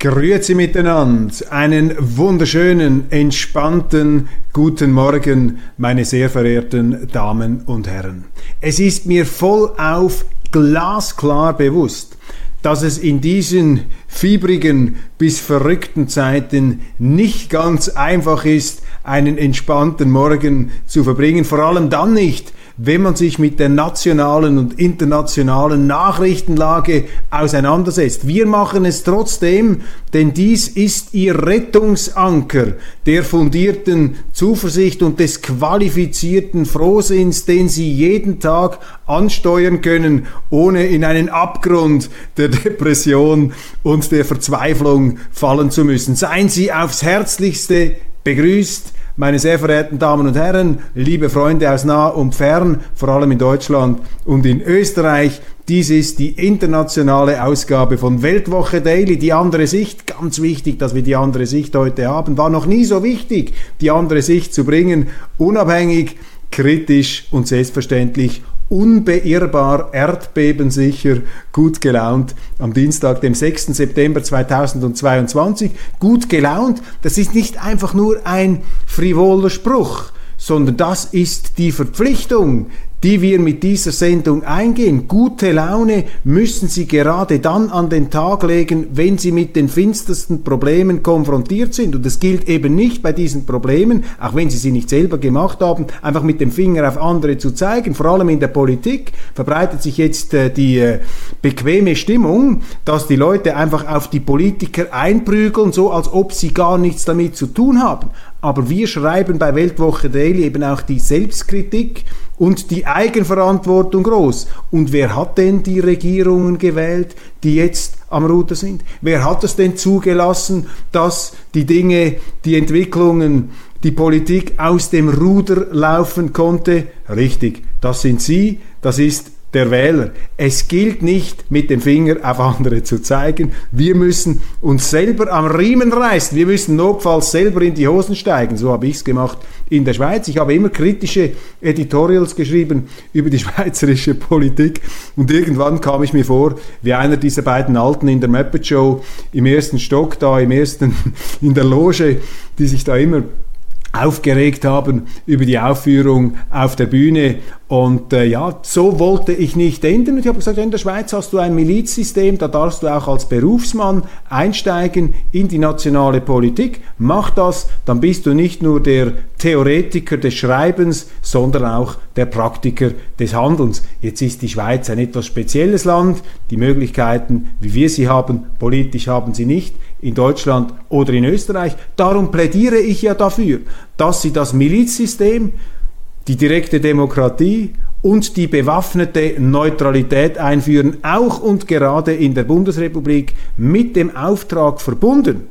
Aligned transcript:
Grüezi 0.00 0.54
miteinander. 0.54 1.34
Einen 1.50 1.94
wunderschönen, 1.98 3.10
entspannten 3.10 4.30
guten 4.54 4.92
Morgen, 4.92 5.58
meine 5.76 6.06
sehr 6.06 6.30
verehrten 6.30 7.06
Damen 7.12 7.60
und 7.66 7.86
Herren. 7.86 8.24
Es 8.62 8.80
ist 8.80 9.04
mir 9.04 9.26
voll 9.26 9.70
auf 9.76 10.24
glasklar 10.52 11.54
bewusst, 11.54 12.16
dass 12.62 12.82
es 12.82 12.96
in 12.96 13.20
diesen 13.20 13.82
fiebrigen 14.08 14.96
bis 15.18 15.38
verrückten 15.38 16.08
Zeiten 16.08 16.80
nicht 16.98 17.50
ganz 17.50 17.90
einfach 17.90 18.46
ist, 18.46 18.82
einen 19.02 19.36
entspannten 19.36 20.10
Morgen 20.10 20.70
zu 20.86 21.04
verbringen, 21.04 21.44
vor 21.44 21.58
allem 21.58 21.90
dann 21.90 22.14
nicht, 22.14 22.54
wenn 22.82 23.02
man 23.02 23.14
sich 23.14 23.38
mit 23.38 23.60
der 23.60 23.68
nationalen 23.68 24.56
und 24.56 24.80
internationalen 24.80 25.86
Nachrichtenlage 25.86 27.04
auseinandersetzt. 27.30 28.26
Wir 28.26 28.46
machen 28.46 28.86
es 28.86 29.04
trotzdem, 29.04 29.82
denn 30.14 30.32
dies 30.32 30.66
ist 30.66 31.12
ihr 31.12 31.46
Rettungsanker 31.46 32.74
der 33.04 33.22
fundierten 33.22 34.16
Zuversicht 34.32 35.02
und 35.02 35.20
des 35.20 35.42
qualifizierten 35.42 36.64
Frohsinns, 36.64 37.44
den 37.44 37.68
sie 37.68 37.92
jeden 37.92 38.40
Tag 38.40 38.78
ansteuern 39.04 39.82
können, 39.82 40.26
ohne 40.48 40.86
in 40.86 41.04
einen 41.04 41.28
Abgrund 41.28 42.08
der 42.38 42.48
Depression 42.48 43.52
und 43.82 44.10
der 44.10 44.24
Verzweiflung 44.24 45.18
fallen 45.30 45.70
zu 45.70 45.84
müssen. 45.84 46.16
Seien 46.16 46.48
Sie 46.48 46.72
aufs 46.72 47.02
Herzlichste 47.02 47.96
begrüßt 48.24 48.94
meine 49.20 49.38
sehr 49.38 49.58
verehrten 49.58 49.98
Damen 49.98 50.26
und 50.26 50.34
Herren, 50.34 50.78
liebe 50.94 51.28
Freunde 51.28 51.70
aus 51.70 51.84
nah 51.84 52.06
und 52.06 52.34
fern, 52.34 52.78
vor 52.94 53.10
allem 53.10 53.30
in 53.30 53.38
Deutschland 53.38 54.00
und 54.24 54.46
in 54.46 54.62
Österreich, 54.62 55.42
dies 55.68 55.90
ist 55.90 56.18
die 56.18 56.30
internationale 56.30 57.44
Ausgabe 57.44 57.98
von 57.98 58.22
Weltwoche 58.22 58.80
Daily, 58.80 59.18
die 59.18 59.34
andere 59.34 59.66
Sicht. 59.66 60.06
Ganz 60.06 60.40
wichtig, 60.40 60.78
dass 60.78 60.94
wir 60.94 61.02
die 61.02 61.16
andere 61.16 61.44
Sicht 61.44 61.76
heute 61.76 62.08
haben. 62.08 62.38
War 62.38 62.48
noch 62.48 62.64
nie 62.64 62.86
so 62.86 63.04
wichtig, 63.04 63.52
die 63.82 63.90
andere 63.90 64.22
Sicht 64.22 64.54
zu 64.54 64.64
bringen, 64.64 65.08
unabhängig, 65.36 66.16
kritisch 66.50 67.26
und 67.30 67.46
selbstverständlich 67.46 68.40
unbeirrbar, 68.70 69.92
erdbebensicher, 69.92 71.18
gut 71.52 71.80
gelaunt 71.80 72.34
am 72.58 72.72
Dienstag, 72.72 73.20
dem 73.20 73.34
6. 73.34 73.66
September 73.66 74.22
2022. 74.22 75.72
Gut 75.98 76.28
gelaunt, 76.30 76.80
das 77.02 77.18
ist 77.18 77.34
nicht 77.34 77.62
einfach 77.62 77.92
nur 77.92 78.24
ein 78.24 78.62
frivoler 78.86 79.50
Spruch, 79.50 80.12
sondern 80.38 80.76
das 80.76 81.04
ist 81.06 81.58
die 81.58 81.72
Verpflichtung, 81.72 82.70
die 83.02 83.22
wir 83.22 83.40
mit 83.40 83.62
dieser 83.62 83.92
Sendung 83.92 84.44
eingehen. 84.44 85.08
Gute 85.08 85.52
Laune 85.52 86.04
müssen 86.24 86.68
Sie 86.68 86.86
gerade 86.86 87.38
dann 87.38 87.70
an 87.70 87.88
den 87.88 88.10
Tag 88.10 88.42
legen, 88.42 88.88
wenn 88.92 89.16
Sie 89.16 89.32
mit 89.32 89.56
den 89.56 89.68
finstersten 89.68 90.44
Problemen 90.44 91.02
konfrontiert 91.02 91.72
sind. 91.72 91.96
Und 91.96 92.04
es 92.04 92.20
gilt 92.20 92.48
eben 92.48 92.74
nicht 92.74 93.02
bei 93.02 93.12
diesen 93.12 93.46
Problemen, 93.46 94.04
auch 94.20 94.34
wenn 94.34 94.50
Sie 94.50 94.58
sie 94.58 94.70
nicht 94.70 94.90
selber 94.90 95.18
gemacht 95.18 95.60
haben, 95.60 95.86
einfach 96.02 96.22
mit 96.22 96.40
dem 96.40 96.50
Finger 96.50 96.86
auf 96.86 97.00
andere 97.00 97.38
zu 97.38 97.52
zeigen. 97.52 97.94
Vor 97.94 98.06
allem 98.06 98.28
in 98.28 98.40
der 98.40 98.48
Politik 98.48 99.12
verbreitet 99.34 99.82
sich 99.82 99.96
jetzt 99.96 100.34
äh, 100.34 100.50
die 100.50 100.78
äh, 100.78 101.00
bequeme 101.40 101.96
Stimmung, 101.96 102.62
dass 102.84 103.06
die 103.06 103.16
Leute 103.16 103.56
einfach 103.56 103.86
auf 103.86 104.10
die 104.10 104.20
Politiker 104.20 104.92
einprügeln, 104.92 105.72
so 105.72 105.90
als 105.90 106.12
ob 106.12 106.32
sie 106.32 106.52
gar 106.52 106.76
nichts 106.76 107.06
damit 107.06 107.36
zu 107.36 107.46
tun 107.46 107.82
haben. 107.82 108.10
Aber 108.42 108.68
wir 108.68 108.86
schreiben 108.86 109.38
bei 109.38 109.54
Weltwoche 109.54 110.10
Daily 110.10 110.44
eben 110.44 110.62
auch 110.62 110.82
die 110.82 110.98
Selbstkritik 110.98 112.04
und 112.40 112.70
die 112.70 112.86
Eigenverantwortung 112.86 114.02
groß. 114.02 114.46
Und 114.70 114.92
wer 114.92 115.14
hat 115.14 115.36
denn 115.36 115.62
die 115.62 115.78
Regierungen 115.78 116.56
gewählt, 116.56 117.14
die 117.42 117.56
jetzt 117.56 117.98
am 118.08 118.24
Ruder 118.24 118.54
sind? 118.54 118.82
Wer 119.02 119.24
hat 119.24 119.44
es 119.44 119.56
denn 119.56 119.76
zugelassen, 119.76 120.66
dass 120.90 121.34
die 121.52 121.66
Dinge, 121.66 122.16
die 122.46 122.56
Entwicklungen, 122.56 123.50
die 123.82 123.90
Politik 123.90 124.54
aus 124.56 124.88
dem 124.88 125.10
Ruder 125.10 125.66
laufen 125.70 126.32
konnte? 126.32 126.86
Richtig, 127.10 127.62
das 127.82 128.00
sind 128.00 128.22
Sie, 128.22 128.60
das 128.80 128.98
ist 128.98 129.32
der 129.52 129.70
Wähler. 129.70 130.10
Es 130.36 130.68
gilt 130.68 131.02
nicht, 131.02 131.50
mit 131.50 131.70
dem 131.70 131.80
Finger 131.80 132.16
auf 132.22 132.38
andere 132.38 132.82
zu 132.82 133.02
zeigen. 133.02 133.52
Wir 133.72 133.94
müssen 133.94 134.42
uns 134.60 134.90
selber 134.90 135.32
am 135.32 135.46
Riemen 135.46 135.92
reißen. 135.92 136.36
Wir 136.36 136.46
müssen 136.46 136.76
notfalls 136.76 137.32
selber 137.32 137.62
in 137.62 137.74
die 137.74 137.88
Hosen 137.88 138.14
steigen. 138.14 138.56
So 138.56 138.70
habe 138.70 138.86
ich 138.86 138.96
es 138.96 139.04
gemacht 139.04 139.38
in 139.68 139.84
der 139.84 139.94
Schweiz. 139.94 140.28
Ich 140.28 140.38
habe 140.38 140.54
immer 140.54 140.68
kritische 140.68 141.32
Editorials 141.60 142.36
geschrieben 142.36 142.88
über 143.12 143.30
die 143.30 143.38
schweizerische 143.40 144.14
Politik 144.14 144.80
und 145.16 145.30
irgendwann 145.30 145.80
kam 145.80 146.02
ich 146.02 146.12
mir 146.12 146.24
vor 146.24 146.56
wie 146.82 146.94
einer 146.94 147.16
dieser 147.16 147.42
beiden 147.42 147.76
Alten 147.76 148.08
in 148.08 148.20
der 148.20 148.28
Muppet 148.28 148.66
Show 148.66 149.02
im 149.32 149.46
ersten 149.46 149.78
Stock 149.78 150.18
da, 150.18 150.38
im 150.38 150.50
ersten, 150.50 150.94
in 151.40 151.54
der 151.54 151.64
Loge, 151.64 152.18
die 152.58 152.66
sich 152.66 152.84
da 152.84 152.96
immer 152.96 153.22
aufgeregt 153.92 154.64
haben 154.64 155.06
über 155.26 155.44
die 155.44 155.58
Aufführung 155.58 156.34
auf 156.50 156.76
der 156.76 156.86
Bühne. 156.86 157.36
Und 157.68 158.12
äh, 158.12 158.24
ja, 158.24 158.58
so 158.62 158.98
wollte 158.98 159.32
ich 159.32 159.54
nicht 159.54 159.84
enden. 159.84 160.14
Und 160.14 160.20
ich 160.20 160.26
habe 160.26 160.38
gesagt, 160.38 160.58
in 160.58 160.72
der 160.72 160.78
Schweiz 160.78 161.12
hast 161.12 161.32
du 161.32 161.38
ein 161.38 161.54
Milizsystem, 161.54 162.36
da 162.36 162.48
darfst 162.48 162.82
du 162.82 162.88
auch 162.88 163.06
als 163.06 163.28
Berufsmann 163.28 164.02
einsteigen 164.28 165.14
in 165.30 165.46
die 165.46 165.58
nationale 165.58 166.20
Politik. 166.20 166.80
Mach 166.98 167.30
das, 167.30 167.68
dann 167.84 168.00
bist 168.00 168.26
du 168.26 168.34
nicht 168.34 168.60
nur 168.60 168.82
der 168.82 169.12
Theoretiker 169.38 170.16
des 170.16 170.34
Schreibens, 170.34 171.08
sondern 171.22 171.64
auch 171.64 171.96
der 172.16 172.26
Praktiker 172.26 172.90
des 173.20 173.34
Handelns. 173.34 173.84
Jetzt 174.00 174.20
ist 174.20 174.42
die 174.42 174.48
Schweiz 174.48 174.90
ein 174.90 174.98
etwas 174.98 175.26
spezielles 175.26 175.84
Land. 175.84 176.22
Die 176.50 176.56
Möglichkeiten, 176.56 177.50
wie 177.60 177.74
wir 177.74 177.88
sie 177.88 178.08
haben, 178.08 178.46
politisch 178.58 179.06
haben 179.06 179.32
sie 179.32 179.46
nicht 179.46 179.76
in 180.02 180.14
Deutschland 180.14 180.72
oder 180.88 181.12
in 181.12 181.24
Österreich. 181.24 181.76
Darum 181.96 182.30
plädiere 182.30 182.78
ich 182.78 183.02
ja 183.02 183.14
dafür, 183.14 183.60
dass 183.96 184.22
sie 184.22 184.32
das 184.32 184.52
Milizsystem, 184.52 185.52
die 186.28 186.36
direkte 186.36 186.80
Demokratie 186.80 187.72
und 188.02 188.36
die 188.36 188.46
bewaffnete 188.46 189.34
Neutralität 189.38 190.38
einführen, 190.38 190.98
auch 191.02 191.40
und 191.40 191.68
gerade 191.68 192.14
in 192.14 192.34
der 192.34 192.44
Bundesrepublik 192.44 193.34
mit 193.56 193.96
dem 193.96 194.16
Auftrag 194.16 194.80
verbunden, 194.80 195.48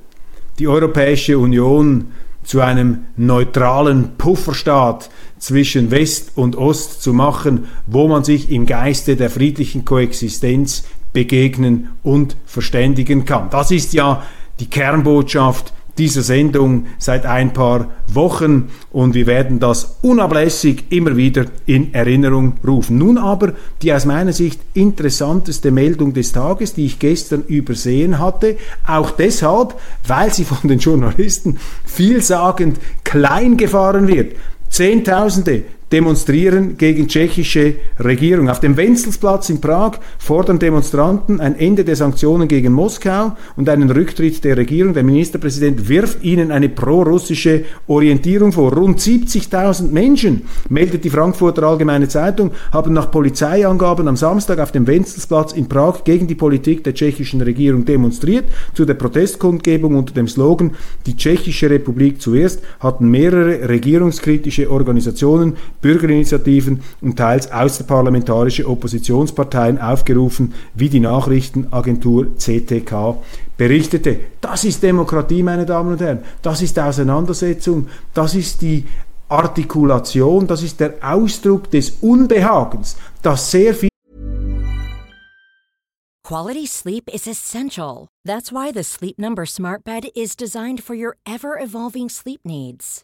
die 0.57 0.67
Europäische 0.67 1.37
Union 1.37 2.11
zu 2.43 2.61
einem 2.61 3.05
neutralen 3.15 4.17
Pufferstaat 4.17 5.09
zwischen 5.37 5.91
West 5.91 6.31
und 6.35 6.55
Ost 6.55 7.01
zu 7.03 7.13
machen, 7.13 7.65
wo 7.85 8.07
man 8.07 8.23
sich 8.23 8.51
im 8.51 8.65
Geiste 8.65 9.15
der 9.15 9.29
friedlichen 9.29 9.85
Koexistenz 9.85 10.85
begegnen 11.13 11.89
und 12.03 12.35
verständigen 12.45 13.25
kann. 13.25 13.49
Das 13.49 13.71
ist 13.71 13.93
ja 13.93 14.23
die 14.59 14.69
Kernbotschaft 14.69 15.73
dieser 15.99 16.21
Sendung 16.21 16.87
seit 16.97 17.25
ein 17.25 17.51
paar 17.51 17.91
Wochen 18.07 18.69
und 18.91 19.13
wir 19.13 19.27
werden 19.27 19.59
das 19.59 19.97
unablässig 20.01 20.85
immer 20.89 21.17
wieder 21.17 21.45
in 21.65 21.93
Erinnerung 21.93 22.53
rufen. 22.65 22.97
Nun 22.97 23.17
aber 23.17 23.53
die 23.81 23.93
aus 23.93 24.05
meiner 24.05 24.31
Sicht 24.31 24.61
interessanteste 24.73 25.71
Meldung 25.71 26.13
des 26.13 26.31
Tages, 26.31 26.73
die 26.73 26.85
ich 26.85 26.99
gestern 26.99 27.43
übersehen 27.43 28.17
hatte, 28.17 28.55
auch 28.87 29.11
deshalb, 29.11 29.75
weil 30.07 30.33
sie 30.33 30.45
von 30.45 30.69
den 30.69 30.79
Journalisten 30.79 31.57
vielsagend 31.85 32.79
klein 33.03 33.57
gefahren 33.57 34.07
wird. 34.07 34.35
Zehntausende 34.69 35.63
demonstrieren 35.91 36.77
gegen 36.77 37.07
tschechische 37.07 37.75
Regierung. 37.99 38.49
Auf 38.49 38.59
dem 38.59 38.77
Wenzelsplatz 38.77 39.49
in 39.49 39.59
Prag 39.59 39.93
fordern 40.19 40.59
Demonstranten 40.59 41.39
ein 41.39 41.57
Ende 41.57 41.83
der 41.83 41.95
Sanktionen 41.95 42.47
gegen 42.47 42.73
Moskau 42.73 43.35
und 43.55 43.67
einen 43.69 43.89
Rücktritt 43.89 44.43
der 44.43 44.57
Regierung. 44.57 44.93
Der 44.93 45.03
Ministerpräsident 45.03 45.89
wirft 45.89 46.23
ihnen 46.23 46.51
eine 46.51 46.69
prorussische 46.69 47.65
Orientierung 47.87 48.51
vor. 48.51 48.73
Rund 48.73 48.99
70.000 48.99 49.91
Menschen, 49.91 50.43
meldet 50.69 51.03
die 51.03 51.09
Frankfurter 51.09 51.63
Allgemeine 51.63 52.07
Zeitung, 52.07 52.51
haben 52.71 52.93
nach 52.93 53.09
Polizeiangaben 53.09 54.07
am 54.07 54.15
Samstag 54.15 54.59
auf 54.59 54.71
dem 54.71 54.85
Wenzelsplatz 54.85 55.53
in 55.53 55.67
Prag 55.67 56.03
gegen 56.03 56.27
die 56.27 56.35
Politik 56.35 56.83
der 56.83 56.93
tschechischen 56.93 57.41
Regierung 57.41 57.85
demonstriert. 57.85 58.45
Zu 58.73 58.85
der 58.85 58.93
Protestkundgebung 58.93 59.95
unter 59.95 60.13
dem 60.13 60.27
Slogan 60.27 60.71
Die 61.05 61.15
Tschechische 61.15 61.69
Republik 61.69 62.21
zuerst 62.21 62.61
hatten 62.79 63.09
mehrere 63.09 63.67
regierungskritische 63.69 64.69
Organisationen 64.69 65.55
Bürgerinitiativen 65.81 66.81
und 67.01 67.17
teils 67.17 67.51
außerparlamentarische 67.51 68.67
Oppositionsparteien 68.67 69.79
aufgerufen, 69.79 70.53
wie 70.75 70.89
die 70.89 70.99
Nachrichtenagentur 70.99 72.35
CTK 72.37 73.17
berichtete. 73.57 74.19
Das 74.41 74.63
ist 74.63 74.83
Demokratie, 74.83 75.43
meine 75.43 75.65
Damen 75.65 75.93
und 75.93 76.01
Herren. 76.01 76.19
Das 76.41 76.61
ist 76.61 76.77
Auseinandersetzung. 76.79 77.87
Das 78.13 78.35
ist 78.35 78.61
die 78.61 78.85
Artikulation. 79.29 80.47
Das 80.47 80.63
ist 80.63 80.79
der 80.79 80.95
Ausdruck 81.01 81.69
des 81.71 81.91
Unbehagens, 82.01 82.97
das 83.21 83.51
sehr 83.51 83.73
viel 83.73 83.89
Quality 86.29 86.67
sleep 86.67 87.09
is 87.11 87.25
essential. 87.25 88.07
That's 88.23 88.51
why 88.51 88.71
the 88.71 88.83
Sleep 88.83 89.17
Number 89.17 89.47
Smart 89.47 89.83
Bed 89.83 90.09
is 90.15 90.35
designed 90.35 90.83
for 90.83 90.93
your 90.93 91.17
ever 91.25 91.57
evolving 91.57 92.07
sleep 92.07 92.41
needs. 92.45 93.03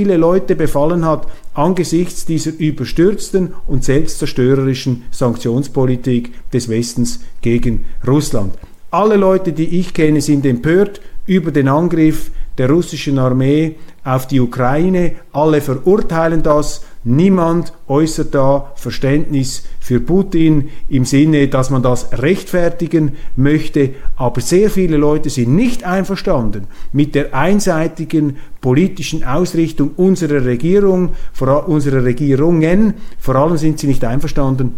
viele 0.00 0.16
Leute 0.16 0.56
befallen 0.56 1.04
hat 1.04 1.26
angesichts 1.52 2.24
dieser 2.24 2.52
überstürzten 2.58 3.52
und 3.66 3.84
selbstzerstörerischen 3.84 5.02
Sanktionspolitik 5.10 6.32
des 6.54 6.70
Westens 6.70 7.20
gegen 7.42 7.84
Russland. 8.06 8.54
Alle 8.90 9.16
Leute, 9.16 9.52
die 9.52 9.78
ich 9.78 9.92
kenne, 9.92 10.22
sind 10.22 10.46
empört 10.46 11.02
über 11.26 11.50
den 11.50 11.68
Angriff 11.68 12.30
der 12.56 12.70
russischen 12.70 13.18
Armee 13.18 13.74
auf 14.02 14.26
die 14.26 14.40
Ukraine. 14.40 15.16
Alle 15.32 15.60
verurteilen 15.60 16.42
das. 16.42 16.82
Niemand 17.04 17.74
äußert 17.86 18.34
da 18.34 18.72
Verständnis 18.76 19.64
für 19.90 19.98
Putin 19.98 20.68
im 20.88 21.04
Sinne, 21.04 21.48
dass 21.48 21.70
man 21.70 21.82
das 21.82 22.12
rechtfertigen 22.12 23.16
möchte. 23.34 23.90
Aber 24.14 24.40
sehr 24.40 24.70
viele 24.70 24.96
Leute 24.96 25.30
sind 25.30 25.56
nicht 25.56 25.82
einverstanden 25.82 26.68
mit 26.92 27.16
der 27.16 27.34
einseitigen 27.34 28.36
politischen 28.60 29.24
Ausrichtung 29.24 29.90
unserer 29.96 30.44
Regierung, 30.44 31.14
unserer 31.66 32.04
Regierungen. 32.04 32.94
Vor 33.18 33.34
allem 33.34 33.56
sind 33.56 33.80
sie 33.80 33.88
nicht 33.88 34.04
einverstanden 34.04 34.74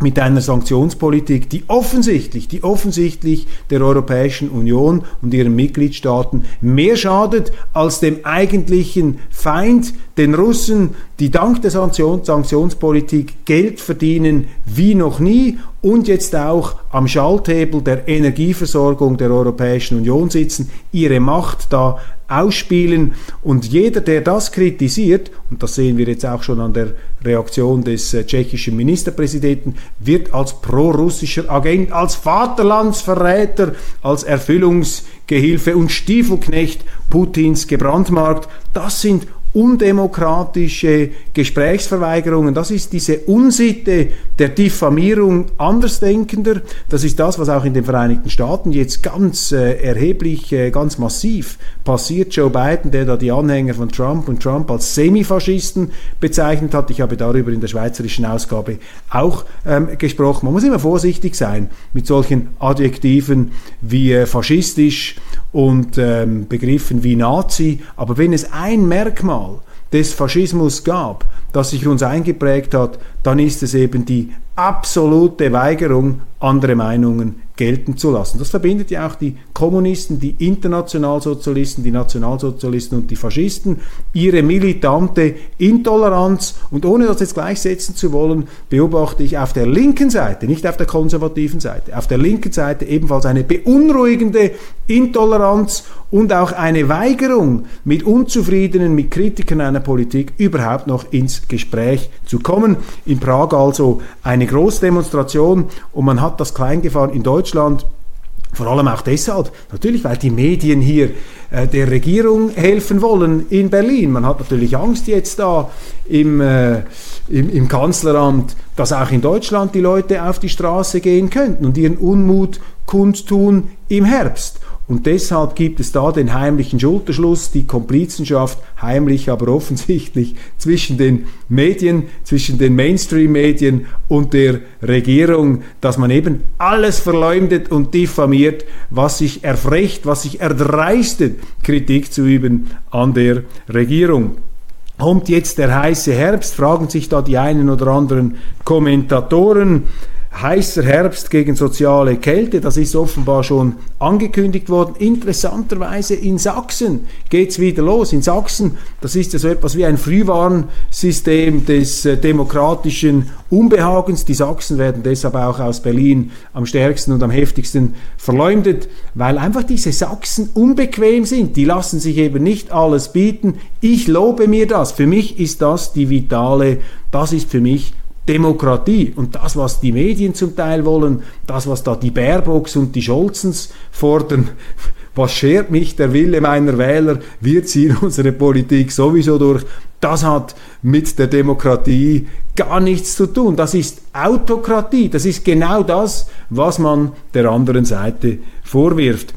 mit 0.00 0.18
einer 0.18 0.40
Sanktionspolitik, 0.40 1.48
die 1.48 1.64
offensichtlich, 1.68 2.48
die 2.48 2.64
offensichtlich 2.64 3.46
der 3.70 3.80
Europäischen 3.80 4.48
Union 4.48 5.04
und 5.22 5.32
ihren 5.32 5.54
Mitgliedstaaten 5.54 6.44
mehr 6.60 6.96
schadet 6.96 7.52
als 7.72 8.00
dem 8.00 8.24
eigentlichen 8.24 9.18
Feind, 9.30 9.94
den 10.16 10.34
Russen, 10.34 10.90
die 11.20 11.30
dank 11.30 11.62
der 11.62 11.70
Sanktion, 11.70 12.24
Sanktionspolitik 12.24 13.44
Geld 13.44 13.80
verdienen 13.80 14.48
wie 14.64 14.94
noch 14.94 15.20
nie 15.20 15.58
und 15.80 16.08
jetzt 16.08 16.34
auch 16.34 16.76
am 16.90 17.06
Schalthebel 17.06 17.82
der 17.82 18.08
Energieversorgung 18.08 19.16
der 19.16 19.30
Europäischen 19.30 19.98
Union 19.98 20.30
sitzen, 20.30 20.70
ihre 20.92 21.20
Macht 21.20 21.72
da 21.72 21.98
ausspielen. 22.28 23.14
Und 23.42 23.66
jeder, 23.66 24.00
der 24.00 24.20
das 24.20 24.52
kritisiert, 24.52 25.30
und 25.50 25.62
das 25.62 25.74
sehen 25.74 25.96
wir 25.98 26.06
jetzt 26.06 26.24
auch 26.24 26.42
schon 26.42 26.60
an 26.60 26.72
der 26.72 26.94
Reaktion 27.22 27.84
des 27.84 28.14
äh, 28.14 28.24
tschechischen 28.24 28.76
Ministerpräsidenten, 28.76 29.76
wird 29.98 30.32
als 30.32 30.60
prorussischer 30.60 31.50
Agent, 31.50 31.92
als 31.92 32.14
Vaterlandsverräter, 32.14 33.74
als 34.02 34.22
Erfüllungsgehilfe 34.22 35.76
und 35.76 35.90
Stiefelknecht 35.90 36.82
Putins 37.10 37.66
gebrandmarkt. 37.66 38.48
Das 38.72 39.00
sind 39.00 39.26
undemokratische 39.54 41.10
Gesprächsverweigerungen, 41.32 42.54
das 42.54 42.72
ist 42.72 42.92
diese 42.92 43.20
Unsitte 43.20 44.08
der 44.38 44.48
Diffamierung 44.48 45.46
Andersdenkender. 45.58 46.60
Das 46.88 47.04
ist 47.04 47.18
das, 47.20 47.38
was 47.38 47.48
auch 47.48 47.64
in 47.64 47.72
den 47.72 47.84
Vereinigten 47.84 48.28
Staaten 48.30 48.72
jetzt 48.72 49.02
ganz 49.02 49.52
äh, 49.52 49.80
erheblich, 49.80 50.52
äh, 50.52 50.70
ganz 50.70 50.98
massiv 50.98 51.56
passiert. 51.84 52.34
Joe 52.34 52.50
Biden, 52.50 52.90
der 52.90 53.04
da 53.04 53.16
die 53.16 53.30
Anhänger 53.30 53.74
von 53.74 53.88
Trump 53.88 54.28
und 54.28 54.42
Trump 54.42 54.70
als 54.72 54.94
Semifaschisten 54.94 55.92
bezeichnet 56.18 56.74
hat. 56.74 56.90
Ich 56.90 57.00
habe 57.00 57.16
darüber 57.16 57.52
in 57.52 57.60
der 57.60 57.68
schweizerischen 57.68 58.24
Ausgabe 58.24 58.78
auch 59.08 59.44
ähm, 59.64 59.88
gesprochen. 59.98 60.46
Man 60.46 60.54
muss 60.54 60.64
immer 60.64 60.80
vorsichtig 60.80 61.36
sein 61.36 61.70
mit 61.92 62.08
solchen 62.08 62.48
Adjektiven 62.58 63.52
wie 63.80 64.12
äh, 64.12 64.26
faschistisch 64.26 65.14
und 65.54 65.98
ähm, 65.98 66.48
Begriffen 66.48 67.04
wie 67.04 67.14
Nazi. 67.14 67.80
Aber 67.96 68.18
wenn 68.18 68.32
es 68.32 68.52
ein 68.52 68.86
Merkmal 68.88 69.60
des 69.92 70.12
Faschismus 70.12 70.82
gab, 70.82 71.24
das 71.54 71.70
sich 71.70 71.86
uns 71.86 72.02
eingeprägt 72.02 72.74
hat, 72.74 72.98
dann 73.22 73.38
ist 73.38 73.62
es 73.62 73.74
eben 73.74 74.04
die 74.04 74.30
absolute 74.56 75.52
Weigerung, 75.52 76.20
andere 76.40 76.74
Meinungen 76.74 77.36
gelten 77.56 77.96
zu 77.96 78.10
lassen. 78.10 78.38
Das 78.38 78.50
verbindet 78.50 78.90
ja 78.90 79.06
auch 79.06 79.14
die 79.14 79.36
Kommunisten, 79.52 80.18
die 80.18 80.34
Internationalsozialisten, 80.38 81.84
die 81.84 81.92
Nationalsozialisten 81.92 82.98
und 82.98 83.10
die 83.10 83.16
Faschisten, 83.16 83.80
ihre 84.12 84.42
militante 84.42 85.34
Intoleranz. 85.58 86.56
Und 86.70 86.84
ohne 86.84 87.06
das 87.06 87.20
jetzt 87.20 87.34
gleichsetzen 87.34 87.94
zu 87.94 88.12
wollen, 88.12 88.48
beobachte 88.68 89.22
ich 89.22 89.38
auf 89.38 89.52
der 89.52 89.66
linken 89.66 90.10
Seite, 90.10 90.46
nicht 90.46 90.66
auf 90.66 90.76
der 90.76 90.86
konservativen 90.86 91.60
Seite, 91.60 91.96
auf 91.96 92.08
der 92.08 92.18
linken 92.18 92.52
Seite 92.52 92.84
ebenfalls 92.84 93.26
eine 93.26 93.44
beunruhigende 93.44 94.50
Intoleranz 94.86 95.84
und 96.10 96.32
auch 96.32 96.52
eine 96.52 96.88
Weigerung, 96.88 97.64
mit 97.84 98.02
Unzufriedenen, 98.02 98.94
mit 98.94 99.10
Kritikern 99.10 99.60
einer 99.60 99.80
Politik 99.80 100.32
überhaupt 100.36 100.86
noch 100.86 101.12
ins 101.12 101.43
Gespräch 101.48 102.10
zu 102.26 102.38
kommen. 102.38 102.76
In 103.06 103.20
Prag 103.20 103.52
also 103.52 104.02
eine 104.22 104.46
Großdemonstration 104.46 105.66
und 105.92 106.04
man 106.04 106.20
hat 106.20 106.40
das 106.40 106.54
Kleingefahren 106.54 107.12
in 107.12 107.22
Deutschland 107.22 107.86
vor 108.54 108.68
allem 108.68 108.86
auch 108.86 109.02
deshalb, 109.02 109.50
natürlich, 109.72 110.04
weil 110.04 110.16
die 110.16 110.30
Medien 110.30 110.80
hier 110.80 111.10
äh, 111.50 111.66
der 111.66 111.90
Regierung 111.90 112.50
helfen 112.50 113.02
wollen 113.02 113.46
in 113.50 113.68
Berlin. 113.68 114.12
Man 114.12 114.24
hat 114.24 114.38
natürlich 114.38 114.76
Angst 114.76 115.08
jetzt 115.08 115.40
da 115.40 115.70
im, 116.08 116.40
äh, 116.40 116.82
im, 117.28 117.50
im, 117.50 117.68
Kanzleramt, 117.68 118.54
dass 118.76 118.92
auch 118.92 119.10
in 119.10 119.20
Deutschland 119.20 119.74
die 119.74 119.80
Leute 119.80 120.22
auf 120.22 120.38
die 120.38 120.48
Straße 120.48 121.00
gehen 121.00 121.30
könnten 121.30 121.66
und 121.66 121.76
ihren 121.76 121.96
Unmut 121.96 122.60
kundtun 122.86 123.70
im 123.88 124.04
Herbst. 124.04 124.60
Und 124.86 125.06
deshalb 125.06 125.56
gibt 125.56 125.80
es 125.80 125.92
da 125.92 126.12
den 126.12 126.34
heimlichen 126.34 126.78
Schulterschluss, 126.78 127.50
die 127.50 127.66
Komplizenschaft, 127.66 128.58
heimlich 128.82 129.30
aber 129.30 129.48
offensichtlich, 129.48 130.34
zwischen 130.58 130.98
den 130.98 131.26
Medien, 131.48 132.04
zwischen 132.22 132.58
den 132.58 132.74
Mainstream-Medien 132.76 133.86
und 134.08 134.34
der 134.34 134.60
Regierung, 134.82 135.62
dass 135.80 135.96
man 135.96 136.10
eben 136.10 136.42
alles 136.58 136.98
verleumdet 136.98 137.70
und 137.70 137.94
diffamiert, 137.94 138.66
was 138.90 139.18
sich 139.18 139.42
erfrecht, 139.42 140.04
was 140.04 140.22
sich 140.22 140.40
erdreistet, 140.40 141.40
Kritik 141.62 142.12
zu 142.12 142.26
üben 142.26 142.70
an 142.90 143.14
der 143.14 143.44
Regierung. 143.72 144.36
Kommt 144.98 145.28
jetzt 145.30 145.58
der 145.58 145.74
heiße 145.74 146.12
Herbst, 146.12 146.54
fragen 146.54 146.88
sich 146.88 147.08
da 147.08 147.22
die 147.22 147.38
einen 147.38 147.70
oder 147.70 147.88
anderen 147.88 148.36
Kommentatoren 148.64 149.84
heißer 150.40 150.82
Herbst 150.82 151.30
gegen 151.30 151.54
soziale 151.54 152.16
Kälte, 152.16 152.60
das 152.60 152.76
ist 152.76 152.96
offenbar 152.96 153.44
schon 153.44 153.74
angekündigt 153.98 154.68
worden. 154.68 154.96
Interessanterweise 154.98 156.14
in 156.14 156.38
Sachsen 156.38 157.06
geht 157.30 157.50
es 157.50 157.58
wieder 157.58 157.82
los. 157.82 158.12
In 158.12 158.22
Sachsen, 158.22 158.76
das 159.00 159.14
ist 159.14 159.32
ja 159.32 159.38
so 159.38 159.48
etwas 159.48 159.76
wie 159.76 159.84
ein 159.84 159.96
Frühwarnsystem 159.96 161.64
des 161.64 162.04
äh, 162.04 162.16
demokratischen 162.16 163.30
Unbehagens. 163.48 164.24
Die 164.24 164.34
Sachsen 164.34 164.78
werden 164.78 165.02
deshalb 165.04 165.36
auch 165.36 165.60
aus 165.60 165.80
Berlin 165.80 166.32
am 166.52 166.66
stärksten 166.66 167.12
und 167.12 167.22
am 167.22 167.30
heftigsten 167.30 167.94
verleumdet, 168.16 168.88
weil 169.14 169.38
einfach 169.38 169.62
diese 169.62 169.92
Sachsen 169.92 170.50
unbequem 170.54 171.24
sind. 171.24 171.56
Die 171.56 171.64
lassen 171.64 172.00
sich 172.00 172.16
eben 172.18 172.42
nicht 172.42 172.72
alles 172.72 173.12
bieten. 173.12 173.54
Ich 173.80 174.08
lobe 174.08 174.48
mir 174.48 174.66
das. 174.66 174.92
Für 174.92 175.06
mich 175.06 175.38
ist 175.38 175.62
das 175.62 175.92
die 175.92 176.10
vitale, 176.10 176.78
das 177.12 177.32
ist 177.32 177.48
für 177.48 177.60
mich 177.60 177.92
Demokratie 178.28 179.12
und 179.14 179.34
das, 179.34 179.56
was 179.56 179.80
die 179.80 179.92
Medien 179.92 180.34
zum 180.34 180.56
Teil 180.56 180.84
wollen, 180.84 181.22
das, 181.46 181.66
was 181.66 181.82
da 181.82 181.94
die 181.94 182.10
Baerbocks 182.10 182.76
und 182.76 182.94
die 182.94 183.02
Scholzens 183.02 183.70
fordern, 183.90 184.50
was 185.14 185.32
schert 185.32 185.70
mich 185.70 185.94
der 185.96 186.12
Wille 186.12 186.40
meiner 186.40 186.78
Wähler, 186.78 187.18
wir 187.40 187.64
ziehen 187.64 187.96
unsere 188.00 188.32
Politik 188.32 188.92
sowieso 188.92 189.38
durch, 189.38 189.64
das 190.00 190.24
hat 190.24 190.54
mit 190.82 191.18
der 191.18 191.28
Demokratie 191.28 192.26
gar 192.56 192.80
nichts 192.80 193.16
zu 193.16 193.26
tun. 193.26 193.56
Das 193.56 193.74
ist 193.74 194.02
Autokratie, 194.12 195.08
das 195.08 195.24
ist 195.24 195.44
genau 195.44 195.82
das, 195.82 196.28
was 196.50 196.78
man 196.78 197.12
der 197.32 197.50
anderen 197.50 197.84
Seite 197.84 198.38
vorwirft. 198.62 199.34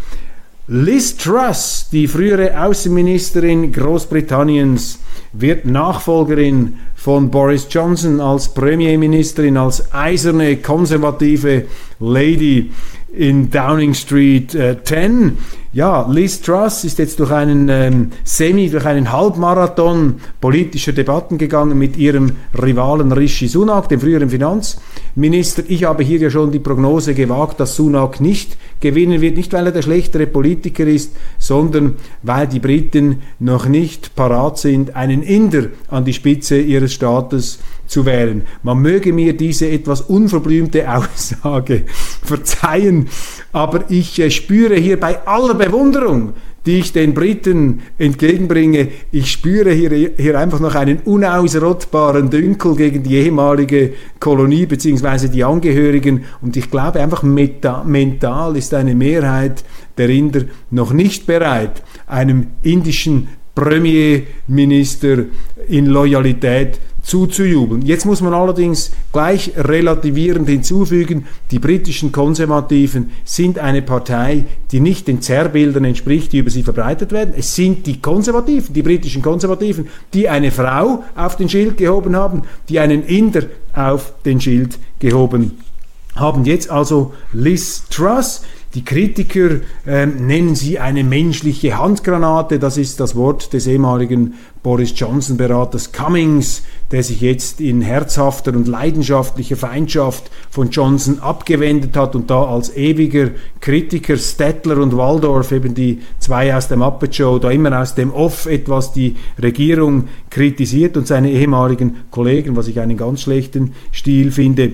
Liz 0.67 1.15
Truss, 1.15 1.87
die 1.91 2.09
frühere 2.09 2.61
Außenministerin 2.61 3.71
Großbritanniens, 3.71 4.99
wird 5.31 5.65
Nachfolgerin 5.65 6.79
von 6.97 7.29
Boris 7.29 7.67
Johnson 7.69 8.19
als 8.19 8.49
Premierministerin, 8.49 9.55
als 9.55 9.93
eiserne 9.93 10.57
konservative 10.57 11.65
Lady 11.99 12.71
in 13.13 13.49
Downing 13.49 13.93
Street 13.93 14.53
äh, 14.55 14.75
10. 14.83 15.37
ja, 15.73 16.05
Liz 16.09 16.41
Truss 16.41 16.83
ist 16.83 16.99
jetzt 16.99 17.19
durch 17.19 17.31
einen 17.31 17.69
ähm, 17.69 18.11
Semi, 18.23 18.69
durch 18.69 18.85
einen 18.85 19.11
Halbmarathon 19.11 20.15
politischer 20.41 20.91
Debatten 20.91 21.37
gegangen 21.37 21.77
mit 21.77 21.97
ihrem 21.97 22.31
Rivalen 22.61 23.11
Rishi 23.11 23.47
Sunak, 23.47 23.87
dem 23.89 24.01
früheren 24.01 24.29
Finanzminister. 24.29 25.63
Ich 25.67 25.83
habe 25.83 26.03
hier 26.03 26.17
ja 26.17 26.29
schon 26.29 26.51
die 26.51 26.59
Prognose 26.59 27.13
gewagt, 27.13 27.59
dass 27.59 27.75
Sunak 27.75 28.19
nicht 28.19 28.57
gewinnen 28.79 29.21
wird, 29.21 29.37
nicht 29.37 29.53
weil 29.53 29.65
er 29.65 29.71
der 29.71 29.81
schlechtere 29.81 30.27
Politiker 30.27 30.85
ist, 30.85 31.15
sondern 31.37 31.95
weil 32.23 32.47
die 32.47 32.59
Briten 32.59 33.21
noch 33.39 33.67
nicht 33.67 34.15
parat 34.15 34.57
sind, 34.57 34.95
einen 34.95 35.23
Inder 35.23 35.67
an 35.89 36.05
die 36.05 36.13
Spitze 36.13 36.59
ihres 36.59 36.93
Staates 36.93 37.59
zu 37.87 38.05
wählen. 38.05 38.43
Man 38.63 38.79
möge 38.79 39.13
mir 39.13 39.35
diese 39.35 39.69
etwas 39.69 40.01
unverblümte 40.01 40.91
Aussage 40.91 41.85
verzeihen, 42.23 43.09
aber 43.51 43.89
ich 43.89 44.19
äh, 44.19 44.29
spüre 44.29 44.75
hier 44.75 44.99
bei 44.99 45.25
aller 45.25 45.53
Bewunderung, 45.53 46.33
die 46.67 46.79
ich 46.79 46.91
den 46.91 47.13
Briten 47.13 47.79
entgegenbringe, 47.97 48.89
ich 49.11 49.31
spüre 49.31 49.71
hier, 49.71 50.11
hier 50.17 50.37
einfach 50.37 50.59
noch 50.59 50.75
einen 50.75 50.99
unausrottbaren 51.05 52.29
Dünkel 52.29 52.75
gegen 52.75 53.03
die 53.03 53.15
ehemalige 53.15 53.93
Kolonie 54.19 54.65
bzw. 54.65 55.29
die 55.29 55.45
Angehörigen 55.45 56.25
und 56.41 56.57
ich 56.57 56.69
glaube 56.69 56.99
einfach 56.99 57.23
mental 57.23 58.57
ist 58.57 58.73
eine 58.73 58.95
Mehrheit 58.95 59.63
der 59.97 60.09
Inder 60.09 60.41
noch 60.69 60.91
nicht 60.91 61.25
bereit, 61.25 61.81
einem 62.05 62.47
indischen 62.63 63.29
Premierminister 63.55 65.23
in 65.69 65.85
Loyalität 65.85 66.79
zuzujubeln. 67.07 67.83
Jetzt 67.83 68.05
muss 68.05 68.19
man 68.19 68.33
allerdings 68.33 68.91
gleich 69.13 69.53
relativierend 69.55 70.49
hinzufügen, 70.49 71.25
die 71.51 71.59
britischen 71.59 72.11
Konservativen 72.11 73.11
sind 73.23 73.59
eine 73.59 73.81
Partei, 73.81 74.43
die 74.71 74.81
nicht 74.81 75.07
den 75.07 75.21
Zerrbildern 75.21 75.85
entspricht, 75.85 76.33
die 76.33 76.39
über 76.39 76.49
sie 76.49 76.63
verbreitet 76.63 77.13
werden. 77.13 77.33
Es 77.37 77.55
sind 77.55 77.87
die 77.87 78.01
Konservativen, 78.01 78.73
die 78.73 78.83
britischen 78.83 79.21
Konservativen, 79.21 79.87
die 80.13 80.27
eine 80.27 80.51
Frau 80.51 81.03
auf 81.15 81.37
den 81.37 81.47
Schild 81.47 81.77
gehoben 81.77 82.15
haben, 82.15 82.41
die 82.67 82.79
einen 82.79 83.03
Inder 83.03 83.43
auf 83.73 84.11
den 84.25 84.41
Schild 84.41 84.77
gehoben 84.99 85.59
haben. 86.13 86.43
Jetzt 86.43 86.69
also 86.69 87.13
Liz 87.31 87.83
Truss, 87.89 88.41
die 88.73 88.83
Kritiker 88.83 89.61
äh, 89.85 90.05
nennen 90.05 90.55
sie 90.55 90.77
eine 90.77 91.03
menschliche 91.03 91.77
Handgranate. 91.77 92.59
Das 92.59 92.77
ist 92.77 92.99
das 92.99 93.15
Wort 93.15 93.53
des 93.53 93.65
ehemaligen 93.65 94.33
Boris 94.61 94.91
Johnson-Beraters 94.93 95.93
Cummings, 95.93 96.63
der 96.91 97.01
sich 97.01 97.21
jetzt 97.21 97.61
in 97.61 97.81
herzhafter 97.81 98.53
und 98.53 98.67
leidenschaftlicher 98.67 99.55
Feindschaft 99.55 100.29
von 100.49 100.69
Johnson 100.69 101.19
abgewendet 101.19 101.95
hat 101.95 102.15
und 102.15 102.29
da 102.29 102.43
als 102.43 102.75
ewiger 102.75 103.29
Kritiker 103.61 104.17
Stettler 104.17 104.77
und 104.77 104.97
Waldorf, 104.97 105.53
eben 105.53 105.73
die 105.73 106.01
zwei 106.19 106.53
aus 106.53 106.67
der 106.67 106.75
Muppet 106.75 107.15
Show, 107.15 107.39
da 107.39 107.49
immer 107.49 107.81
aus 107.81 107.95
dem 107.95 108.11
Off 108.11 108.45
etwas 108.45 108.91
die 108.91 109.15
Regierung 109.41 110.09
kritisiert 110.29 110.97
und 110.97 111.07
seine 111.07 111.31
ehemaligen 111.31 112.03
Kollegen, 112.11 112.57
was 112.57 112.67
ich 112.67 112.81
einen 112.81 112.97
ganz 112.97 113.21
schlechten 113.21 113.73
Stil 113.93 114.31
finde, 114.31 114.73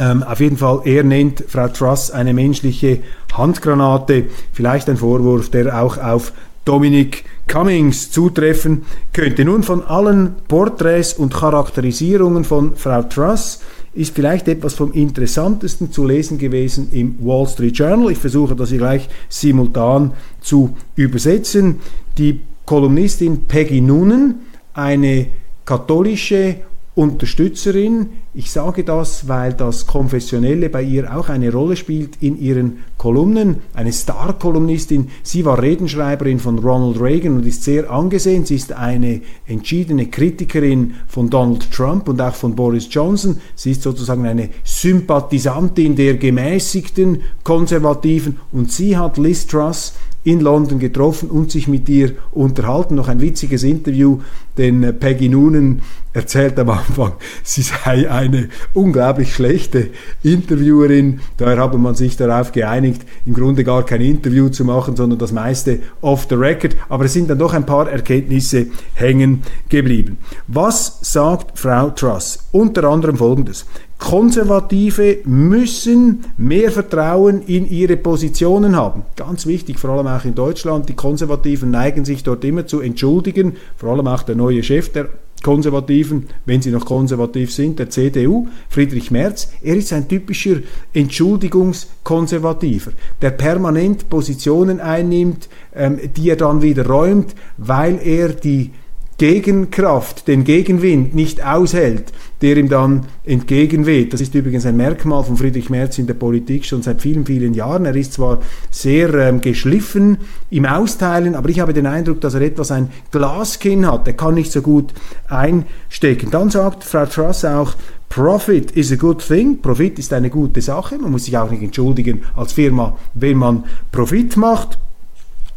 ähm, 0.00 0.22
auf 0.22 0.40
jeden 0.40 0.56
Fall, 0.56 0.80
er 0.86 1.04
nennt 1.04 1.44
Frau 1.46 1.68
Truss 1.68 2.10
eine 2.10 2.32
menschliche 2.32 3.00
Handgranate. 3.34 4.24
Vielleicht 4.50 4.88
ein 4.88 4.96
Vorwurf, 4.96 5.50
der 5.50 5.78
auch 5.78 5.98
auf 5.98 6.32
Dominic 6.64 7.24
Cummings 7.46 8.10
zutreffen 8.10 8.86
könnte. 9.12 9.44
Nun 9.44 9.62
von 9.62 9.84
allen 9.84 10.36
Porträts 10.48 11.12
und 11.12 11.34
Charakterisierungen 11.34 12.44
von 12.44 12.76
Frau 12.76 13.02
Truss 13.02 13.60
ist 13.92 14.14
vielleicht 14.14 14.48
etwas 14.48 14.72
vom 14.72 14.92
Interessantesten 14.92 15.92
zu 15.92 16.06
lesen 16.06 16.38
gewesen 16.38 16.88
im 16.92 17.16
Wall 17.20 17.46
Street 17.46 17.76
Journal. 17.76 18.10
Ich 18.10 18.18
versuche 18.18 18.56
das 18.56 18.70
hier 18.70 18.78
gleich 18.78 19.06
simultan 19.28 20.12
zu 20.40 20.76
übersetzen. 20.96 21.80
Die 22.16 22.40
Kolumnistin 22.64 23.44
Peggy 23.44 23.82
Noonan, 23.82 24.36
eine 24.72 25.26
katholische 25.66 26.56
Unterstützerin. 26.94 28.10
Ich 28.34 28.50
sage 28.50 28.82
das, 28.82 29.28
weil 29.28 29.52
das 29.54 29.86
Konfessionelle 29.86 30.68
bei 30.68 30.82
ihr 30.82 31.16
auch 31.16 31.28
eine 31.28 31.52
Rolle 31.52 31.76
spielt 31.76 32.20
in 32.20 32.38
ihren 32.38 32.78
Kolumnen. 32.98 33.56
Eine 33.74 33.92
Star-Kolumnistin. 33.92 35.08
Sie 35.22 35.44
war 35.44 35.62
Redenschreiberin 35.62 36.40
von 36.40 36.58
Ronald 36.58 37.00
Reagan 37.00 37.36
und 37.36 37.46
ist 37.46 37.62
sehr 37.62 37.90
angesehen. 37.90 38.44
Sie 38.44 38.56
ist 38.56 38.72
eine 38.72 39.20
entschiedene 39.46 40.06
Kritikerin 40.06 40.94
von 41.06 41.30
Donald 41.30 41.70
Trump 41.70 42.08
und 42.08 42.20
auch 42.20 42.34
von 42.34 42.56
Boris 42.56 42.88
Johnson. 42.90 43.40
Sie 43.54 43.70
ist 43.70 43.82
sozusagen 43.82 44.26
eine 44.26 44.50
Sympathisantin 44.64 45.94
der 45.94 46.16
gemäßigten 46.16 47.22
Konservativen 47.44 48.40
und 48.50 48.72
sie 48.72 48.96
hat 48.96 49.16
Liz 49.16 49.46
Truss 49.46 49.94
in 50.24 50.40
London 50.40 50.78
getroffen 50.78 51.30
und 51.30 51.50
sich 51.50 51.68
mit 51.68 51.88
ihr 51.88 52.12
unterhalten. 52.32 52.94
Noch 52.94 53.08
ein 53.08 53.20
witziges 53.20 53.62
Interview, 53.62 54.20
denn 54.58 54.82
äh, 54.82 54.92
Peggy 54.92 55.28
Noonan 55.28 55.80
erzählt 56.12 56.58
am 56.58 56.70
Anfang, 56.70 57.12
sie 57.42 57.62
sei 57.62 58.10
eine 58.10 58.48
unglaublich 58.74 59.34
schlechte 59.34 59.90
Interviewerin. 60.22 61.20
Daher 61.36 61.58
habe 61.58 61.78
man 61.78 61.94
sich 61.94 62.16
darauf 62.16 62.52
geeinigt, 62.52 63.02
im 63.24 63.34
Grunde 63.34 63.64
gar 63.64 63.84
kein 63.84 64.00
Interview 64.00 64.48
zu 64.48 64.64
machen, 64.64 64.96
sondern 64.96 65.18
das 65.18 65.32
meiste 65.32 65.80
off 66.00 66.26
the 66.28 66.34
record. 66.34 66.76
Aber 66.88 67.04
es 67.06 67.12
sind 67.12 67.30
dann 67.30 67.38
doch 67.38 67.54
ein 67.54 67.66
paar 67.66 67.88
Erkenntnisse 67.88 68.66
hängen 68.94 69.42
geblieben. 69.68 70.18
Was 70.46 70.98
sagt 71.00 71.58
Frau 71.58 71.90
Truss? 71.90 72.40
Unter 72.52 72.84
anderem 72.84 73.16
Folgendes. 73.16 73.64
Konservative 74.00 75.18
müssen 75.24 76.24
mehr 76.36 76.72
Vertrauen 76.72 77.42
in 77.42 77.70
ihre 77.70 77.98
Positionen 77.98 78.74
haben. 78.74 79.02
Ganz 79.14 79.46
wichtig, 79.46 79.78
vor 79.78 79.90
allem 79.90 80.06
auch 80.06 80.24
in 80.24 80.34
Deutschland. 80.34 80.88
Die 80.88 80.96
Konservativen 80.96 81.70
neigen 81.70 82.04
sich 82.04 82.24
dort 82.24 82.42
immer 82.44 82.66
zu 82.66 82.80
entschuldigen, 82.80 83.56
vor 83.76 83.90
allem 83.90 84.08
auch 84.08 84.22
der 84.22 84.36
neue 84.36 84.62
Chef 84.62 84.90
der 84.90 85.10
Konservativen, 85.42 86.26
wenn 86.44 86.60
sie 86.60 86.70
noch 86.70 86.84
konservativ 86.84 87.52
sind, 87.52 87.78
der 87.78 87.88
CDU, 87.88 88.48
Friedrich 88.68 89.10
Merz, 89.10 89.52
er 89.62 89.76
ist 89.76 89.92
ein 89.92 90.08
typischer 90.08 90.56
Entschuldigungskonservativer, 90.92 92.92
der 93.22 93.30
permanent 93.30 94.10
Positionen 94.10 94.80
einnimmt, 94.80 95.48
ähm, 95.74 95.98
die 96.16 96.30
er 96.30 96.36
dann 96.36 96.62
wieder 96.62 96.86
räumt, 96.86 97.34
weil 97.56 98.00
er 98.02 98.30
die 98.30 98.72
Gegenkraft, 99.20 100.28
den 100.28 100.44
Gegenwind 100.44 101.14
nicht 101.14 101.44
aushält, 101.44 102.10
der 102.40 102.56
ihm 102.56 102.70
dann 102.70 103.04
entgegenweht. 103.26 104.14
Das 104.14 104.22
ist 104.22 104.34
übrigens 104.34 104.64
ein 104.64 104.78
Merkmal 104.78 105.22
von 105.24 105.36
Friedrich 105.36 105.68
Merz 105.68 105.98
in 105.98 106.06
der 106.06 106.14
Politik 106.14 106.64
schon 106.64 106.80
seit 106.80 107.02
vielen, 107.02 107.26
vielen 107.26 107.52
Jahren. 107.52 107.84
Er 107.84 107.94
ist 107.94 108.14
zwar 108.14 108.40
sehr 108.70 109.12
ähm, 109.12 109.42
geschliffen 109.42 110.16
im 110.48 110.64
Austeilen, 110.64 111.34
aber 111.34 111.50
ich 111.50 111.60
habe 111.60 111.74
den 111.74 111.84
Eindruck, 111.84 112.22
dass 112.22 112.32
er 112.32 112.40
etwas 112.40 112.70
ein 112.70 112.88
Glaskinn 113.10 113.86
hat. 113.86 114.06
Er 114.06 114.14
kann 114.14 114.32
nicht 114.32 114.52
so 114.52 114.62
gut 114.62 114.94
einstecken. 115.28 116.30
Dann 116.30 116.48
sagt 116.48 116.82
Frau 116.82 117.04
Truss 117.04 117.44
auch, 117.44 117.74
Profit 118.08 118.70
is 118.70 118.90
a 118.90 118.96
good 118.96 119.18
thing. 119.18 119.60
Profit 119.60 119.98
ist 119.98 120.14
eine 120.14 120.30
gute 120.30 120.62
Sache. 120.62 120.96
Man 120.96 121.10
muss 121.10 121.26
sich 121.26 121.36
auch 121.36 121.50
nicht 121.50 121.62
entschuldigen 121.62 122.22
als 122.36 122.54
Firma, 122.54 122.96
wenn 123.12 123.36
man 123.36 123.64
Profit 123.92 124.38
macht. 124.38 124.78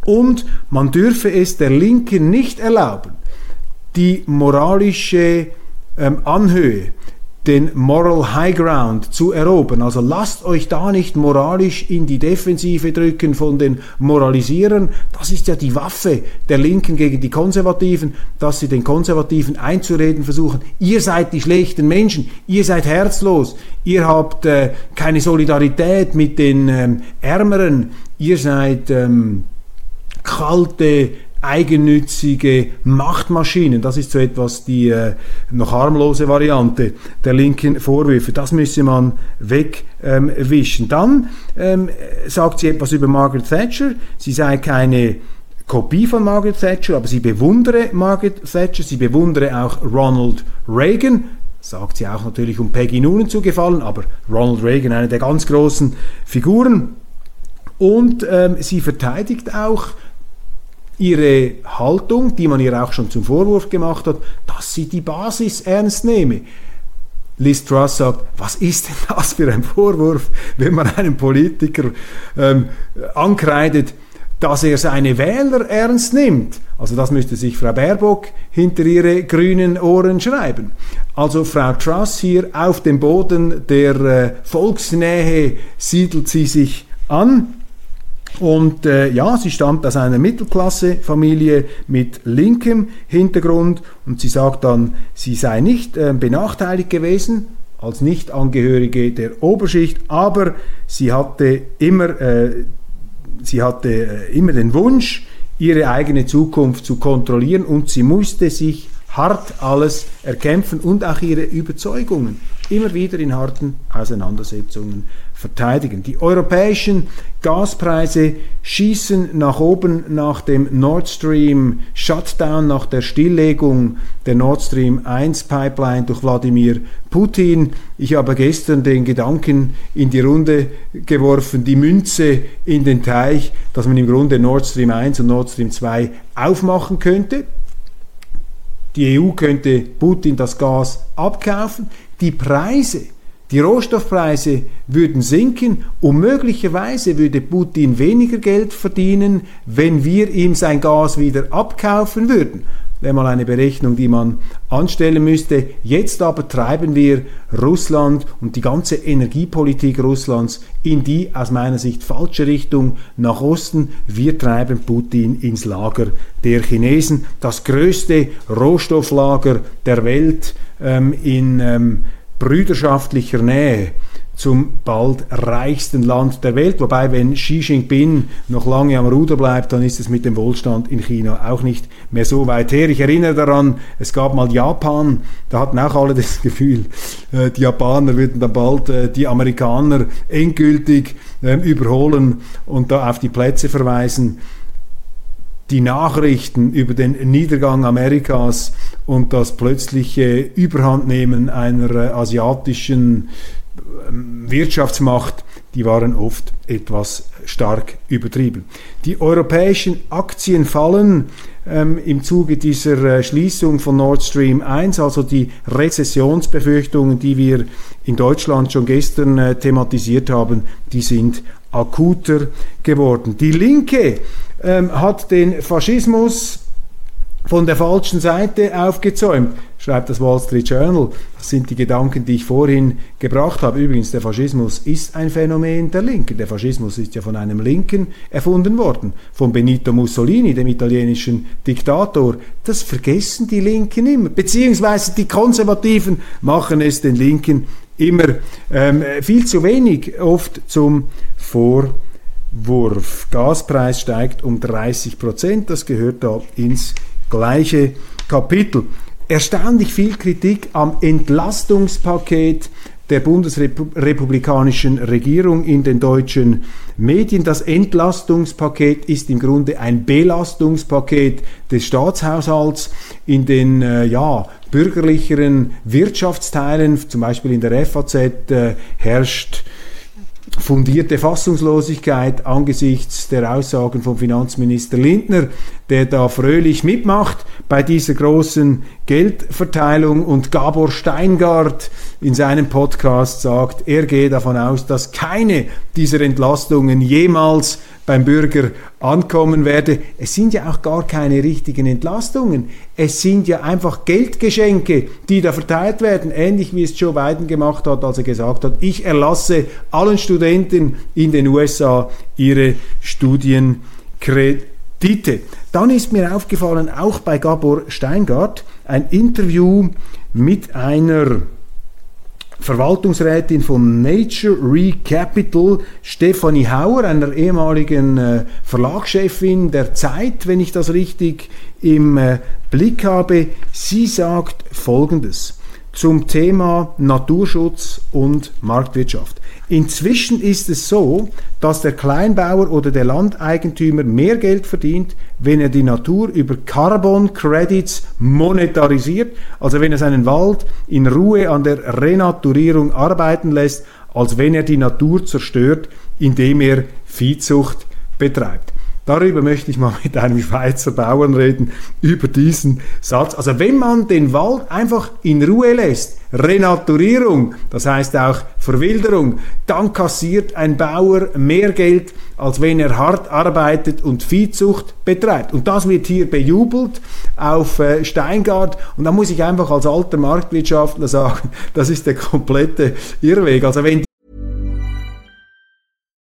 Und 0.06 0.46
man 0.70 0.92
dürfe 0.92 1.32
es 1.32 1.56
der 1.56 1.70
Linken 1.70 2.30
nicht 2.30 2.60
erlauben, 2.60 3.14
die 3.96 4.24
moralische 4.26 5.48
ähm, 5.98 6.20
Anhöhe, 6.26 6.94
den 7.46 7.72
Moral 7.74 8.36
High 8.36 8.56
Ground 8.56 9.14
zu 9.14 9.34
erobern. 9.34 9.82
Also 9.82 10.00
lasst 10.00 10.46
euch 10.46 10.70
da 10.70 10.94
nicht 10.94 11.18
moralisch 11.18 11.90
in 11.90 12.06
die 12.06 12.18
Defensive 12.18 12.94
drücken 12.94 13.36
von 13.36 13.58
den 13.58 13.80
Moralisierern. 14.00 14.90
Das 15.12 15.30
ist 15.30 15.48
ja 15.48 15.58
die 15.58 15.76
Waffe 15.76 16.24
der 16.48 16.58
Linken 16.58 16.96
gegen 16.96 17.20
die 17.20 17.30
Konservativen, 17.30 18.16
dass 18.40 18.62
sie 18.62 18.70
den 18.70 18.86
Konservativen 18.86 19.58
einzureden 19.58 20.24
versuchen. 20.24 20.62
Ihr 20.80 21.02
seid 21.02 21.34
die 21.34 21.42
schlechten 21.42 21.88
Menschen, 21.88 22.30
ihr 22.48 22.64
seid 22.64 22.86
herzlos, 22.86 23.58
ihr 23.84 24.08
habt 24.08 24.46
äh, 24.46 24.72
keine 24.96 25.20
Solidarität 25.20 26.16
mit 26.16 26.40
den 26.40 26.70
ähm, 26.70 27.02
Ärmeren, 27.20 27.92
ihr 28.18 28.38
seid 28.38 28.90
ähm, 28.90 29.44
kalte, 30.24 31.10
eigennützige 31.44 32.68
Machtmaschinen. 32.84 33.82
Das 33.82 33.98
ist 33.98 34.12
so 34.12 34.20
etwas 34.20 34.66
die 34.66 34.90
äh, 34.90 35.14
noch 35.52 35.72
harmlose 35.72 36.28
Variante 36.28 36.94
der 37.24 37.34
linken 37.34 37.80
Vorwürfe. 37.80 38.32
Das 38.32 38.52
müsse 38.52 38.84
man 38.84 39.14
wegwischen. 39.40 40.84
Ähm, 40.84 40.90
Dann 40.90 41.30
ähm, 41.58 41.90
sagt 42.28 42.60
sie 42.60 42.70
etwas 42.70 42.92
über 42.92 43.08
Margaret 43.08 43.48
Thatcher. 43.48 43.92
Sie 44.18 44.32
sei 44.32 44.58
keine 44.58 45.18
Kopie 45.68 46.08
von 46.08 46.24
Margaret 46.24 46.60
Thatcher, 46.60 46.98
aber 46.98 47.08
sie 47.08 47.20
bewundere 47.20 47.90
Margaret 47.94 48.44
Thatcher, 48.50 48.84
sie 48.84 48.98
bewundere 48.98 49.64
auch 49.64 49.82
Ronald 49.84 50.44
Reagan, 50.68 51.26
sagt 51.62 51.98
sie 51.98 52.08
auch 52.08 52.26
natürlich, 52.26 52.60
um 52.60 52.72
Peggy 52.72 53.00
Noonan 53.00 53.30
zu 53.30 53.42
gefallen, 53.42 53.82
aber 53.82 54.04
Ronald 54.30 54.64
Reagan, 54.64 54.92
eine 54.92 55.08
der 55.08 55.20
ganz 55.20 55.46
großen 55.48 55.94
Figuren. 56.26 56.96
Und 57.78 58.26
ähm, 58.30 58.58
sie 58.60 58.82
verteidigt 58.82 59.56
auch 59.56 59.88
ihre 60.98 61.54
Haltung, 61.66 62.36
die 62.36 62.48
man 62.48 62.60
ihr 62.60 62.82
auch 62.82 62.94
schon 62.94 63.10
zum 63.10 63.24
Vorwurf 63.24 63.70
gemacht 63.70 64.08
hat, 64.08 64.18
dass 64.46 64.74
sie 64.74 64.88
die 64.88 65.02
Basis 65.02 65.62
ernst 65.62 66.06
nehme. 66.06 66.42
Liz 67.38 67.66
Truss 67.66 67.98
sagt, 67.98 68.26
was 68.38 68.56
ist 68.56 68.88
denn 68.88 68.96
das 69.16 69.34
für 69.34 69.52
ein 69.52 69.64
Vorwurf, 69.64 70.30
wenn 70.58 70.74
man 70.74 70.88
einem 70.96 71.18
Politiker 71.18 71.92
ähm, 72.38 72.70
ankreidet, 73.16 73.94
dass 74.40 74.64
er 74.64 74.78
seine 74.78 75.18
Wähler 75.18 75.70
ernst 75.70 76.14
nimmt. 76.14 76.60
Also 76.78 76.96
das 76.96 77.12
müsste 77.12 77.36
sich 77.36 77.58
Frau 77.58 77.72
Baerbock 77.72 78.28
hinter 78.52 78.84
ihre 78.84 79.24
grünen 79.24 79.80
Ohren 79.80 80.20
schreiben. 80.20 80.72
Also 81.16 81.46
Frau 81.46 81.74
Truss 81.74 82.20
hier 82.20 82.50
auf 82.52 82.84
dem 82.84 83.00
Boden 83.00 83.66
der 83.68 83.96
äh, 83.96 84.34
Volksnähe 84.44 85.58
siedelt 85.78 86.28
sie 86.28 86.46
sich 86.46 86.86
an. 87.08 87.63
Und 88.40 88.86
äh, 88.86 89.10
ja, 89.10 89.38
sie 89.38 89.52
stammt 89.52 89.86
aus 89.86 89.96
einer 89.96 90.18
Mittelklassefamilie 90.20 91.66
mit 91.88 92.22
linkem 92.24 92.90
Hintergrund. 93.08 93.82
Und 94.06 94.20
sie 94.20 94.30
sagt 94.30 94.64
dann, 94.64 94.96
sie 95.14 95.36
sei 95.36 95.62
nicht 95.62 95.98
äh, 95.98 96.14
benachteiligt 96.18 96.90
gewesen 96.90 97.48
als 97.78 98.02
Nichtangehörige 98.02 99.12
der 99.12 99.44
Oberschicht, 99.44 100.00
aber 100.08 100.56
sie 100.88 101.12
hatte 101.12 101.64
immer, 101.80 102.22
äh, 102.22 102.66
sie 103.44 103.62
hatte 103.62 103.90
äh, 104.30 104.38
immer 104.38 104.54
den 104.54 104.74
Wunsch, 104.74 105.26
ihre 105.60 105.90
eigene 105.90 106.26
Zukunft 106.26 106.86
zu 106.86 106.96
kontrollieren. 106.96 107.64
Und 107.64 107.90
sie 107.90 108.04
musste 108.04 108.50
sich 108.50 108.90
hart 109.10 109.62
alles 109.62 110.08
erkämpfen 110.24 110.80
und 110.80 111.04
auch 111.04 111.22
ihre 111.22 111.44
Überzeugungen 111.44 112.40
immer 112.70 112.94
wieder 112.94 113.20
in 113.20 113.36
harten 113.36 113.76
Auseinandersetzungen 113.94 115.04
verteidigen. 115.44 116.04
Die 116.04 116.22
europäischen 116.22 117.08
Gaspreise 117.42 118.36
schießen 118.62 119.38
nach 119.38 119.60
oben 119.60 120.06
nach 120.08 120.40
dem 120.40 120.70
Nord 120.72 121.10
Stream 121.10 121.80
Shutdown, 121.94 122.68
nach 122.68 122.86
der 122.86 123.02
Stilllegung 123.02 123.98
der 124.26 124.36
Nord 124.36 124.62
Stream 124.62 125.02
1 125.04 125.44
Pipeline 125.44 126.04
durch 126.04 126.24
Wladimir 126.24 126.80
Putin. 127.10 127.72
Ich 127.98 128.16
habe 128.16 128.36
gestern 128.36 128.84
den 128.84 129.04
Gedanken 129.04 129.74
in 129.94 130.10
die 130.10 130.22
Runde 130.22 130.68
geworfen, 131.06 131.66
die 131.66 131.76
Münze 131.76 132.40
in 132.64 132.86
den 132.86 133.04
Teich, 133.04 133.52
dass 133.74 133.86
man 133.86 133.98
im 133.98 134.08
Grunde 134.08 134.40
Nord 134.40 134.66
Stream 134.66 134.92
1 134.92 135.20
und 135.20 135.28
Nord 135.28 135.50
Stream 135.50 135.72
2 135.72 136.10
aufmachen 136.36 137.00
könnte. 137.00 137.44
Die 138.96 139.20
EU 139.20 139.32
könnte 139.32 139.82
Putin 139.82 140.38
das 140.38 140.58
Gas 140.58 141.04
abkaufen. 141.18 141.90
Die 142.22 142.32
Preise 142.32 143.08
die 143.54 143.60
Rohstoffpreise 143.60 144.64
würden 144.88 145.22
sinken 145.22 145.86
und 146.02 146.18
möglicherweise 146.18 147.20
würde 147.20 147.40
Putin 147.40 148.00
weniger 148.00 148.40
Geld 148.40 148.74
verdienen, 148.74 149.42
wenn 149.68 150.04
wir 150.04 150.32
ihm 150.32 150.56
sein 150.56 150.82
Gas 150.82 151.20
wieder 151.20 151.46
abkaufen 151.52 152.30
würden. 152.30 152.64
Wäre 153.00 153.14
mal 153.14 153.28
eine 153.28 153.46
Berechnung, 153.46 153.96
die 153.96 154.08
man 154.08 154.40
anstellen 154.70 155.24
müsste. 155.24 155.68
Jetzt 155.84 156.24
aber 156.24 156.48
treiben 156.48 156.96
wir 156.96 157.22
Russland 157.62 158.26
und 158.42 158.56
die 158.56 158.62
ganze 158.62 158.96
Energiepolitik 158.96 160.02
Russlands 160.02 160.62
in 160.82 161.04
die 161.04 161.30
aus 161.36 161.52
meiner 161.52 161.78
Sicht 161.78 162.04
falsche 162.04 162.48
Richtung 162.48 162.98
nach 163.18 163.40
Osten. 163.40 163.90
Wir 164.08 164.36
treiben 164.40 164.80
Putin 164.80 165.42
ins 165.42 165.66
Lager 165.66 166.08
der 166.44 166.64
Chinesen. 166.64 167.26
Das 167.40 167.64
größte 167.64 168.30
Rohstofflager 168.50 169.60
der 169.86 170.04
Welt 170.06 170.56
ähm, 170.82 171.14
in 171.22 171.60
ähm, 171.60 172.06
brüderschaftlicher 172.44 173.42
Nähe 173.42 173.94
zum 174.36 174.80
bald 174.84 175.26
reichsten 175.30 176.04
Land 176.04 176.44
der 176.44 176.56
Welt. 176.56 176.82
Wobei, 176.82 177.12
wenn 177.12 177.36
Xi 177.36 177.60
Jinping 177.60 178.26
noch 178.50 178.66
lange 178.66 178.98
am 178.98 179.08
Ruder 179.08 179.38
bleibt, 179.38 179.72
dann 179.72 179.82
ist 179.82 180.00
es 180.02 180.10
mit 180.10 180.26
dem 180.26 180.36
Wohlstand 180.36 180.92
in 180.92 181.00
China 181.00 181.50
auch 181.50 181.62
nicht 181.62 181.88
mehr 182.12 182.26
so 182.26 182.46
weit 182.46 182.74
her. 182.74 182.90
Ich 182.90 183.00
erinnere 183.00 183.34
daran, 183.34 183.76
es 183.98 184.12
gab 184.12 184.34
mal 184.34 184.52
Japan, 184.52 185.22
da 185.48 185.60
hatten 185.60 185.80
auch 185.80 185.96
alle 185.96 186.16
das 186.16 186.42
Gefühl, 186.42 186.86
äh, 187.32 187.50
die 187.50 187.62
Japaner 187.62 188.18
würden 188.18 188.42
dann 188.42 188.52
bald 188.52 188.90
äh, 188.90 189.10
die 189.10 189.28
Amerikaner 189.28 190.08
endgültig 190.28 191.16
ähm, 191.44 191.62
überholen 191.62 192.42
und 192.66 192.92
da 192.92 193.10
auf 193.10 193.20
die 193.20 193.30
Plätze 193.30 193.70
verweisen 193.70 194.40
die 195.70 195.82
Nachrichten 195.82 196.72
über 196.74 196.94
den 196.94 197.32
Niedergang 197.32 197.86
Amerikas 197.86 198.74
und 199.06 199.34
das 199.34 199.58
plötzliche 199.58 200.40
Überhandnehmen 200.40 201.50
einer 201.50 202.16
asiatischen 202.16 203.30
ähm, 204.08 204.46
Wirtschaftsmacht, 204.50 205.44
die 205.76 205.86
waren 205.86 206.16
oft 206.16 206.54
etwas 206.68 207.30
stark 207.46 207.98
übertrieben. 208.08 208.66
Die 209.06 209.20
europäischen 209.20 210.02
Aktien 210.10 210.66
fallen 210.66 211.26
ähm, 211.66 211.98
im 212.06 212.24
Zuge 212.24 212.58
dieser 212.58 213.04
äh, 213.04 213.24
Schließung 213.24 213.80
von 213.80 213.98
Nord 213.98 214.24
Stream 214.24 214.62
1, 214.62 215.00
also 215.00 215.24
die 215.24 215.52
Rezessionsbefürchtungen, 215.68 217.20
die 217.20 217.38
wir 217.38 217.66
in 218.06 218.16
Deutschland 218.16 218.72
schon 218.72 218.86
gestern 218.86 219.38
äh, 219.38 219.56
thematisiert 219.56 220.30
haben, 220.30 220.64
die 220.92 221.02
sind 221.02 221.44
akuter 221.72 222.48
geworden. 222.84 223.36
Die 223.38 223.52
Linke 223.52 224.20
ähm, 224.62 224.92
hat 224.92 225.32
den 225.32 225.62
Faschismus 225.62 226.63
von 227.46 227.66
der 227.66 227.76
falschen 227.76 228.22
Seite 228.22 228.78
aufgezäumt, 228.78 229.50
schreibt 229.78 230.10
das 230.10 230.22
Wall 230.22 230.40
Street 230.40 230.70
Journal. 230.70 231.10
Das 231.38 231.50
sind 231.50 231.70
die 231.70 231.76
Gedanken, 231.76 232.24
die 232.24 232.36
ich 232.36 232.46
vorhin 232.46 233.00
gebracht 233.20 233.62
habe. 233.62 233.80
Übrigens, 233.80 234.12
der 234.12 234.22
Faschismus 234.22 234.80
ist 234.80 235.16
ein 235.16 235.30
Phänomen 235.30 235.92
der 235.92 236.02
Linken. 236.02 236.38
Der 236.38 236.48
Faschismus 236.48 236.98
ist 236.98 237.16
ja 237.16 237.22
von 237.22 237.36
einem 237.36 237.60
Linken 237.60 238.08
erfunden 238.30 238.78
worden, 238.78 239.14
von 239.34 239.52
Benito 239.52 239.92
Mussolini, 239.92 240.54
dem 240.54 240.68
italienischen 240.68 241.46
Diktator. 241.68 242.38
Das 242.64 242.82
vergessen 242.82 243.48
die 243.48 243.60
Linken 243.60 244.08
immer, 244.08 244.30
beziehungsweise 244.30 245.14
die 245.16 245.28
Konservativen 245.28 246.22
machen 246.42 246.80
es 246.80 247.02
den 247.02 247.16
Linken 247.16 247.68
immer 247.98 248.36
ähm, 248.72 249.04
viel 249.22 249.46
zu 249.46 249.64
wenig 249.64 250.20
oft 250.20 250.62
zum 250.68 251.10
Vorwurf. 251.36 251.94
Wurf. 252.54 253.28
Gaspreis 253.32 254.00
steigt 254.00 254.44
um 254.44 254.60
30 254.60 255.18
Prozent, 255.18 255.70
das 255.70 255.86
gehört 255.86 256.24
da 256.24 256.42
ins 256.56 256.94
gleiche 257.34 257.94
Kapitel. 258.28 258.84
Erstaunlich 259.28 259.94
viel 259.94 260.16
Kritik 260.16 260.70
am 260.74 260.98
Entlastungspaket 261.02 262.70
der 263.10 263.20
bundesrepublikanischen 263.20 264.98
Regierung 264.98 265.66
in 265.66 265.84
den 265.84 266.00
deutschen 266.00 266.64
Medien. 266.96 267.44
Das 267.44 267.62
Entlastungspaket 267.62 269.06
ist 269.06 269.30
im 269.30 269.40
Grunde 269.40 269.80
ein 269.80 270.06
Belastungspaket 270.06 271.42
des 271.72 271.86
Staatshaushalts. 271.86 272.92
In 273.26 273.46
den 273.46 273.82
äh, 273.82 274.06
ja, 274.06 274.46
bürgerlicheren 274.72 275.72
Wirtschaftsteilen, 275.84 276.98
zum 277.10 277.22
Beispiel 277.22 277.52
in 277.52 277.62
der 277.62 277.86
FAZ, 277.86 278.16
äh, 278.16 278.76
herrscht 278.98 279.64
fundierte 280.60 281.18
Fassungslosigkeit 281.18 282.46
angesichts 282.46 283.28
der 283.28 283.54
Aussagen 283.54 284.02
von 284.02 284.18
Finanzminister 284.18 284.98
Lindner, 284.98 285.48
der 285.90 286.06
da 286.06 286.30
fröhlich 286.30 286.84
mitmacht 286.84 287.46
bei 287.68 287.84
dieser 287.84 288.14
großen 288.14 288.84
Geldverteilung. 289.06 290.26
Und 290.26 290.52
Gabor 290.52 290.92
Steingart 290.92 291.92
in 292.22 292.34
seinem 292.34 292.68
Podcast 292.68 293.42
sagt, 293.42 293.88
er 293.88 294.06
gehe 294.06 294.30
davon 294.30 294.58
aus, 294.58 294.86
dass 294.86 295.12
keine 295.12 295.66
dieser 295.96 296.22
Entlastungen 296.22 297.02
jemals 297.02 297.80
beim 298.06 298.26
Bürger 298.26 298.72
ankommen 299.00 299.64
werde. 299.66 300.00
Es 300.18 300.36
sind 300.36 300.54
ja 300.54 300.70
auch 300.70 300.82
gar 300.82 301.08
keine 301.08 301.42
richtigen 301.44 301.86
Entlastungen. 301.86 302.70
Es 302.98 303.22
sind 303.22 303.48
ja 303.48 303.62
einfach 303.62 304.04
Geldgeschenke, 304.06 305.08
die 305.30 305.42
da 305.42 305.54
verteilt 305.54 306.02
werden, 306.02 306.32
ähnlich 306.32 306.76
wie 306.76 306.84
es 306.84 307.00
Joe 307.00 307.14
Biden 307.14 307.48
gemacht 307.48 307.88
hat, 307.88 308.04
als 308.04 308.18
er 308.18 308.24
gesagt 308.24 308.66
hat, 308.66 308.78
ich 308.82 309.06
erlasse 309.06 309.66
allen 309.92 310.18
Studenten 310.18 310.98
in 311.16 311.32
den 311.32 311.48
USA 311.48 312.10
ihre 312.36 312.74
Studienkredite. 313.00 315.40
Dann 315.72 315.90
ist 315.90 316.12
mir 316.12 316.36
aufgefallen, 316.36 316.90
auch 316.90 317.20
bei 317.20 317.38
Gabor 317.38 317.84
Steingart, 317.88 318.66
ein 318.86 319.08
Interview 319.10 319.88
mit 320.34 320.76
einer 320.76 321.44
Verwaltungsrätin 322.60 323.62
von 323.62 324.02
Nature 324.02 324.58
Recapital, 324.62 325.80
Stefanie 326.02 326.68
Hauer, 326.68 327.04
einer 327.04 327.34
ehemaligen 327.34 328.18
äh, 328.18 328.46
Verlagschefin 328.64 329.72
der 329.72 329.94
Zeit, 329.94 330.48
wenn 330.48 330.60
ich 330.60 330.72
das 330.72 330.94
richtig 330.94 331.50
im 331.82 332.18
äh, 332.18 332.40
Blick 332.72 333.04
habe. 333.06 333.48
Sie 333.72 334.08
sagt 334.08 334.64
Folgendes 334.72 335.60
zum 335.94 336.28
Thema 336.28 336.96
Naturschutz 336.98 338.02
und 338.12 338.52
Marktwirtschaft. 338.62 339.40
Inzwischen 339.70 340.42
ist 340.42 340.70
es 340.70 340.90
so, 340.90 341.30
dass 341.60 341.82
der 341.82 341.94
Kleinbauer 341.94 342.70
oder 342.72 342.92
der 342.92 343.06
Landeigentümer 343.06 344.04
mehr 344.04 344.38
Geld 344.38 344.68
verdient, 344.68 345.16
wenn 345.44 345.60
er 345.60 345.70
die 345.70 345.84
Natur 345.84 346.30
über 346.30 346.56
Carbon 346.66 347.34
Credits 347.34 348.04
monetarisiert, 348.20 349.36
also 349.60 349.82
wenn 349.82 349.92
er 349.92 349.98
seinen 349.98 350.26
Wald 350.26 350.66
in 350.88 351.06
Ruhe 351.08 351.50
an 351.50 351.64
der 351.64 352.02
Renaturierung 352.02 352.94
arbeiten 352.94 353.52
lässt, 353.52 353.86
als 354.14 354.38
wenn 354.38 354.56
er 354.56 354.64
die 354.64 354.78
Natur 354.78 355.26
zerstört, 355.26 355.90
indem 356.20 356.62
er 356.62 356.86
Viehzucht 357.06 357.86
betreibt. 358.18 358.74
Darüber 359.06 359.42
möchte 359.42 359.70
ich 359.70 359.78
mal 359.78 359.94
mit 360.04 360.16
einem 360.18 360.42
Schweizer 360.42 360.92
Bauern 360.92 361.34
reden, 361.34 361.72
über 362.02 362.28
diesen 362.28 362.82
Satz. 363.02 363.36
Also 363.36 363.60
wenn 363.60 363.78
man 363.78 364.08
den 364.08 364.34
Wald 364.34 364.70
einfach 364.72 365.12
in 365.24 365.44
Ruhe 365.44 365.74
lässt, 365.74 366.18
Renaturierung, 366.32 367.54
das 367.70 367.86
heißt 367.86 368.16
auch 368.18 368.42
Verwilderung, 368.58 369.40
dann 369.68 369.94
kassiert 369.94 370.56
ein 370.56 370.78
Bauer 370.78 371.30
mehr 371.36 371.72
Geld, 371.74 372.14
als 372.38 372.60
wenn 372.60 372.80
er 372.80 372.98
hart 372.98 373.30
arbeitet 373.30 374.04
und 374.04 374.24
Viehzucht 374.24 374.96
betreibt. 375.06 375.54
Und 375.54 375.68
das 375.68 375.88
wird 375.88 376.08
hier 376.08 376.30
bejubelt 376.30 377.02
auf 377.36 377.80
äh, 377.80 378.04
Steingart. 378.04 378.78
Und 378.98 379.04
da 379.04 379.12
muss 379.12 379.30
ich 379.30 379.44
einfach 379.44 379.70
als 379.70 379.86
alter 379.86 380.18
Marktwirtschaftler 380.18 381.08
sagen, 381.08 381.50
das 381.74 381.90
ist 381.90 382.08
der 382.08 382.16
komplette 382.16 382.96
Irrweg. 383.22 383.64
Also 383.64 383.84
wenn 383.84 384.04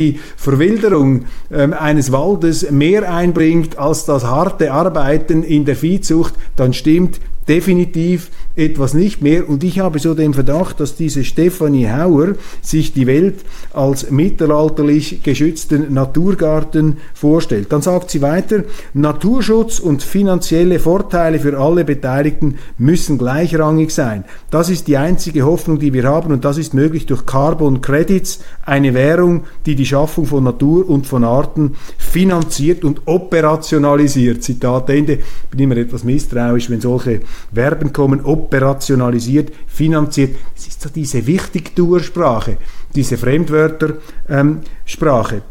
die 0.00 0.18
Verwilderung 0.36 1.26
ähm, 1.52 1.72
eines 1.72 2.10
Waldes 2.10 2.70
mehr 2.70 3.12
einbringt 3.12 3.78
als 3.78 4.04
das 4.04 4.24
harte 4.24 4.72
Arbeiten 4.72 5.42
in 5.44 5.64
der 5.64 5.76
Viehzucht, 5.76 6.34
dann 6.56 6.72
stimmt 6.72 7.20
definitiv 7.48 8.30
etwas 8.54 8.94
nicht 8.94 9.22
mehr. 9.22 9.48
Und 9.48 9.64
ich 9.64 9.80
habe 9.80 9.98
so 9.98 10.14
den 10.14 10.34
Verdacht, 10.34 10.78
dass 10.78 10.94
diese 10.94 11.24
Stephanie 11.24 11.88
Hauer 11.88 12.34
sich 12.62 12.92
die 12.92 13.06
Welt 13.06 13.40
als 13.72 14.10
mittelalterlich 14.10 15.22
geschützten 15.22 15.92
Naturgarten 15.92 16.98
vorstellt. 17.14 17.72
Dann 17.72 17.82
sagt 17.82 18.10
sie 18.10 18.22
weiter, 18.22 18.64
Naturschutz 18.94 19.80
und 19.80 20.02
finanzielle 20.02 20.78
Vorteile 20.78 21.40
für 21.40 21.58
alle 21.58 21.84
Beteiligten 21.84 22.56
müssen 22.78 23.18
gleichrangig 23.18 23.90
sein. 23.90 24.24
Das 24.50 24.68
ist 24.68 24.86
die 24.86 24.96
einzige 24.96 25.44
Hoffnung, 25.44 25.78
die 25.78 25.92
wir 25.92 26.04
haben 26.04 26.32
und 26.32 26.44
das 26.44 26.58
ist 26.58 26.74
möglich 26.74 27.06
durch 27.06 27.26
Carbon 27.26 27.80
Credits, 27.80 28.40
eine 28.64 28.94
Währung, 28.94 29.44
die 29.66 29.74
die 29.74 29.86
Schaffung 29.90 30.26
von 30.26 30.44
Natur 30.44 30.88
und 30.88 31.06
von 31.06 31.24
Arten 31.24 31.76
finanziert 31.98 32.84
und 32.84 33.02
operationalisiert. 33.06 34.42
Zitat 34.42 34.88
Ende. 34.90 35.14
Ich 35.14 35.50
bin 35.50 35.60
immer 35.60 35.76
etwas 35.76 36.04
misstrauisch, 36.04 36.70
wenn 36.70 36.80
solche 36.80 37.20
Verben 37.52 37.92
kommen, 37.92 38.24
operationalisiert, 38.24 39.52
finanziert. 39.66 40.36
Es 40.56 40.68
ist 40.68 40.80
so 40.80 40.88
diese 40.88 41.26
Wichtigtuersprache, 41.26 42.56
diese 42.94 43.18
Fremdwörtersprache. 43.18 45.36
Ähm, 45.36 45.42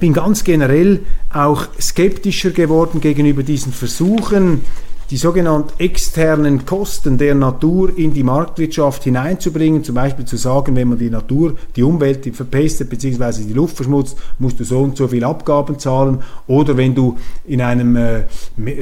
bin 0.00 0.12
ganz 0.12 0.42
generell 0.42 1.00
auch 1.32 1.68
skeptischer 1.80 2.50
geworden 2.50 3.00
gegenüber 3.00 3.42
diesen 3.42 3.72
Versuchen, 3.72 4.62
die 5.10 5.16
sogenannten 5.16 5.70
externen 5.78 6.66
Kosten 6.66 7.18
der 7.18 7.34
Natur 7.34 7.96
in 7.96 8.12
die 8.12 8.22
Marktwirtschaft 8.22 9.04
hineinzubringen, 9.04 9.84
zum 9.84 9.94
Beispiel 9.94 10.24
zu 10.24 10.36
sagen, 10.36 10.74
wenn 10.74 10.88
man 10.88 10.98
die 10.98 11.10
Natur, 11.10 11.54
die 11.76 11.82
Umwelt 11.82 12.34
verpestet 12.34 12.90
bzw. 12.90 13.44
die 13.44 13.52
Luft 13.52 13.76
verschmutzt, 13.76 14.18
musst 14.38 14.58
du 14.58 14.64
so 14.64 14.80
und 14.80 14.96
so 14.96 15.06
viel 15.08 15.24
Abgaben 15.24 15.78
zahlen 15.78 16.22
oder 16.46 16.76
wenn 16.76 16.94
du 16.94 17.16
in 17.46 17.60
einem 17.60 17.96
äh, 17.96 18.22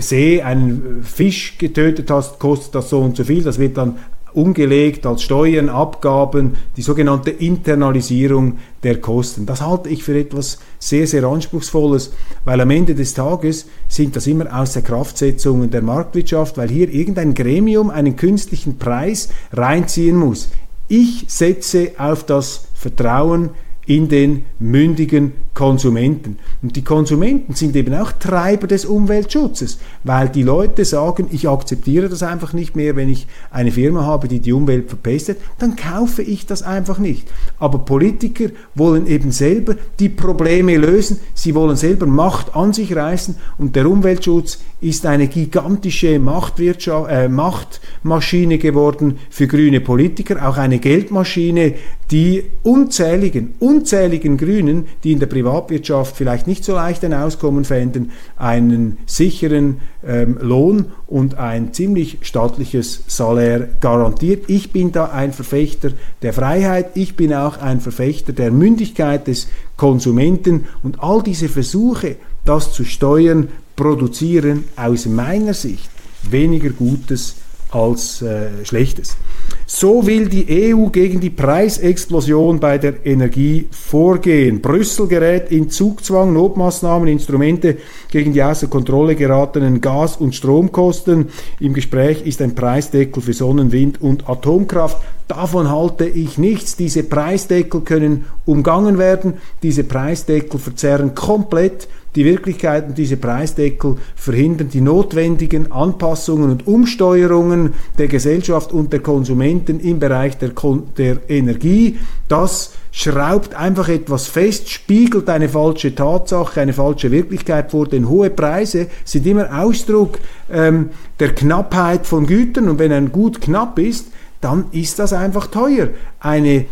See 0.01 0.41
einen 0.41 1.03
Fisch 1.03 1.59
getötet 1.59 2.11
hast, 2.11 2.39
kostet 2.39 2.75
das 2.75 2.89
so 2.89 3.01
und 3.01 3.17
so 3.17 3.25
viel, 3.25 3.43
das 3.43 3.59
wird 3.59 3.77
dann 3.77 3.97
umgelegt 4.35 5.07
als 5.07 5.23
Steuern, 5.23 5.69
Abgaben, 5.69 6.57
die 6.77 6.83
sogenannte 6.83 7.31
Internalisierung 7.31 8.59
der 8.83 9.01
Kosten. 9.01 9.47
Das 9.47 9.63
halte 9.63 9.89
ich 9.89 10.03
für 10.03 10.19
etwas 10.19 10.59
sehr, 10.79 11.07
sehr 11.07 11.25
Anspruchsvolles, 11.25 12.13
weil 12.45 12.61
am 12.61 12.71
Ende 12.71 12.95
des 12.95 13.15
Tages 13.15 13.67
sind 13.89 14.17
das 14.17 14.27
immer 14.27 14.61
Außerkraftsetzungen 14.61 15.71
der 15.71 15.83
Marktwirtschaft, 15.83 16.59
weil 16.59 16.69
hier 16.69 16.91
irgendein 16.91 17.35
Gremium 17.35 17.91
einen 17.91 18.17
künstlichen 18.17 18.77
Preis 18.77 19.29
reinziehen 19.53 20.17
muss. 20.17 20.51
Ich 20.89 21.25
setze 21.29 21.93
auf 21.97 22.25
das 22.25 22.67
Vertrauen 22.75 23.51
in 23.87 24.09
den 24.09 24.45
mündigen 24.59 25.33
Konsumenten. 25.55 26.39
Und 26.63 26.75
die 26.75 26.83
Konsumenten 26.83 27.55
sind 27.55 27.77
eben 27.77 27.95
auch 27.95 28.13
Treiber 28.13 28.67
des 28.67 28.85
Umweltschutzes, 28.85 29.79
weil 30.03 30.29
die 30.29 30.43
Leute 30.43 30.85
sagen, 30.85 31.29
ich 31.31 31.49
akzeptiere 31.49 32.09
das 32.09 32.23
einfach 32.25 32.53
nicht 32.53 32.75
mehr, 32.75 32.97
wenn 32.97 33.09
ich 33.09 33.27
eine 33.51 33.71
Firma 33.71 34.05
habe, 34.05 34.27
die 34.29 34.41
die 34.41 34.53
Umwelt 34.53 34.89
verpestet, 34.89 35.39
dann 35.59 35.77
kaufe 35.77 36.23
ich 36.23 36.47
das 36.47 36.63
einfach 36.63 36.99
nicht. 36.99 37.29
Aber 37.59 37.79
Politiker 37.79 38.51
wollen 38.75 39.07
eben 39.07 39.31
selber 39.31 39.77
die 40.01 40.09
Probleme 40.09 40.77
lösen, 40.77 41.21
sie 41.35 41.55
wollen 41.55 41.77
selber 41.77 42.07
Macht 42.07 42.55
an 42.57 42.73
sich 42.73 42.95
reißen 42.95 43.37
und 43.57 43.77
der 43.77 43.89
Umweltschutz 43.89 44.59
ist 44.81 45.07
eine 45.07 45.29
gigantische 45.29 46.19
Machtwirtschaft, 46.19 47.11
äh, 47.11 47.29
Machtmaschine 47.29 48.59
geworden 48.59 49.19
für 49.31 49.47
grüne 49.47 49.81
Politiker, 49.81 50.47
auch 50.47 50.59
eine 50.59 50.79
Geldmaschine, 50.79 51.75
die 52.11 52.45
unzähligen, 52.63 53.55
unzähligen 53.61 54.37
Grünen, 54.37 54.87
die 55.03 55.13
in 55.13 55.21
der 55.21 55.27
Privatwirtschaft 55.45 56.17
vielleicht 56.17 56.47
nicht 56.47 56.65
so 56.65 56.73
leicht 56.73 57.05
ein 57.05 57.13
Auskommen 57.13 57.67
fänden, 57.67 58.13
einen 58.37 58.97
sicheren 59.05 59.83
ähm, 60.03 60.39
Lohn 60.41 60.87
und 61.07 61.37
ein 61.37 61.75
ziemlich 61.75 62.19
staatliches 62.23 63.05
Salär 63.09 63.69
garantiert. 63.81 64.45
Ich 64.49 64.73
bin 64.73 64.91
da 64.91 65.11
ein 65.11 65.35
Verfechter 65.35 65.91
der 66.23 66.33
Freiheit, 66.33 66.93
ich 66.95 67.15
bin 67.15 67.35
auch 67.35 67.59
ein 67.59 67.81
Verfechter 67.81 68.33
der 68.33 68.51
Mündigkeit 68.51 69.27
des 69.27 69.49
Konsumenten 69.77 70.65
und 70.83 71.03
all 71.03 71.23
diese 71.23 71.51
Versuche, 71.51 72.17
das 72.47 72.73
zu 72.73 72.85
steuern, 72.85 73.49
produzieren 73.77 74.65
aus 74.77 75.05
meiner 75.05 75.53
Sicht 75.53 75.91
weniger 76.23 76.71
Gutes 76.71 77.37
als 77.71 78.23
äh, 78.23 78.65
Schlechtes. 78.65 79.17
So 79.67 80.07
will 80.07 80.29
die 80.29 80.75
EU 80.75 80.89
gegen 80.89 81.21
die 81.21 81.31
Preisexplosion 81.31 82.61
bei 82.61 82.77
der 82.77 83.07
Energie 83.07 83.67
vorgehen. 83.71 84.61
Brüssel 84.61 85.09
gerät 85.09 85.51
in 85.51 85.71
Zugzwang, 85.71 86.35
Notmaßnahmen, 86.35 87.09
Instrumente 87.09 87.79
gegen 88.11 88.35
die 88.35 88.43
außer 88.43 88.67
Kontrolle 88.67 89.17
geratenen 89.17 89.81
Gas- 89.81 90.19
und 90.19 90.35
Stromkosten. 90.35 91.29
Im 91.61 91.73
Gespräch 91.73 92.27
ist 92.27 92.43
ein 92.43 92.55
Preisdeckel 92.55 93.23
für 93.23 93.33
Sonnen-, 93.33 93.73
Wind- 93.73 94.03
und 94.03 94.29
Atomkraft. 94.29 94.99
Davon 95.29 95.71
halte 95.71 96.05
ich 96.05 96.37
nichts. 96.37 96.77
Diese 96.77 97.03
Preisdeckel 97.03 97.81
können 97.81 98.27
umgangen 98.45 98.99
werden. 98.99 99.35
Diese 99.63 99.85
Preisdeckel 99.85 100.61
verzerren 100.61 101.15
komplett 101.15 101.89
die 102.15 102.25
Wirklichkeit 102.25 102.89
und 102.89 102.99
diese 102.99 103.17
Preisdeckel 103.17 103.97
verhindern 104.15 104.69
die 104.69 104.81
notwendigen 104.81 105.73
Anpassungen 105.73 106.51
und 106.51 106.67
Umsteuerungen 106.67 107.75
der 107.99 108.09
Gesellschaft 108.09 108.73
und 108.73 108.93
der 108.93 109.01
Konsumenten 109.01 109.81
im 109.81 109.99
Bereich 109.99 110.39
der, 110.39 110.51
Kon 110.51 110.85
der 110.97 111.19
Energie. 111.29 111.99
Das 112.29 112.73
schraubt 112.93 113.55
einfach 113.55 113.89
etwas 113.89 114.29
fest, 114.29 114.71
spiegelt 114.71 115.29
eine 115.29 115.49
falsche 115.49 115.95
Tatsache, 115.95 116.61
eine 116.61 116.73
falsche 116.73 117.11
Wirklichkeit 117.11 117.73
vor, 117.73 117.89
denn 117.89 118.09
hohe 118.09 118.31
Preise 118.31 118.87
sind 119.05 119.27
immer 119.27 119.63
Ausdruck 119.63 120.19
ähm, 120.51 120.91
der 121.19 121.35
Knappheit 121.35 122.07
von 122.07 122.27
Gütern 122.27 122.69
und 122.69 122.79
wenn 122.79 122.93
ein 122.93 123.11
Gut 123.11 123.41
knapp 123.41 123.79
ist, 123.81 124.07
dann 124.41 124.67
ist 124.71 124.99
das 124.99 125.13
einfach 125.13 125.49
teuer. 125.49 125.89
Eine 126.21 126.67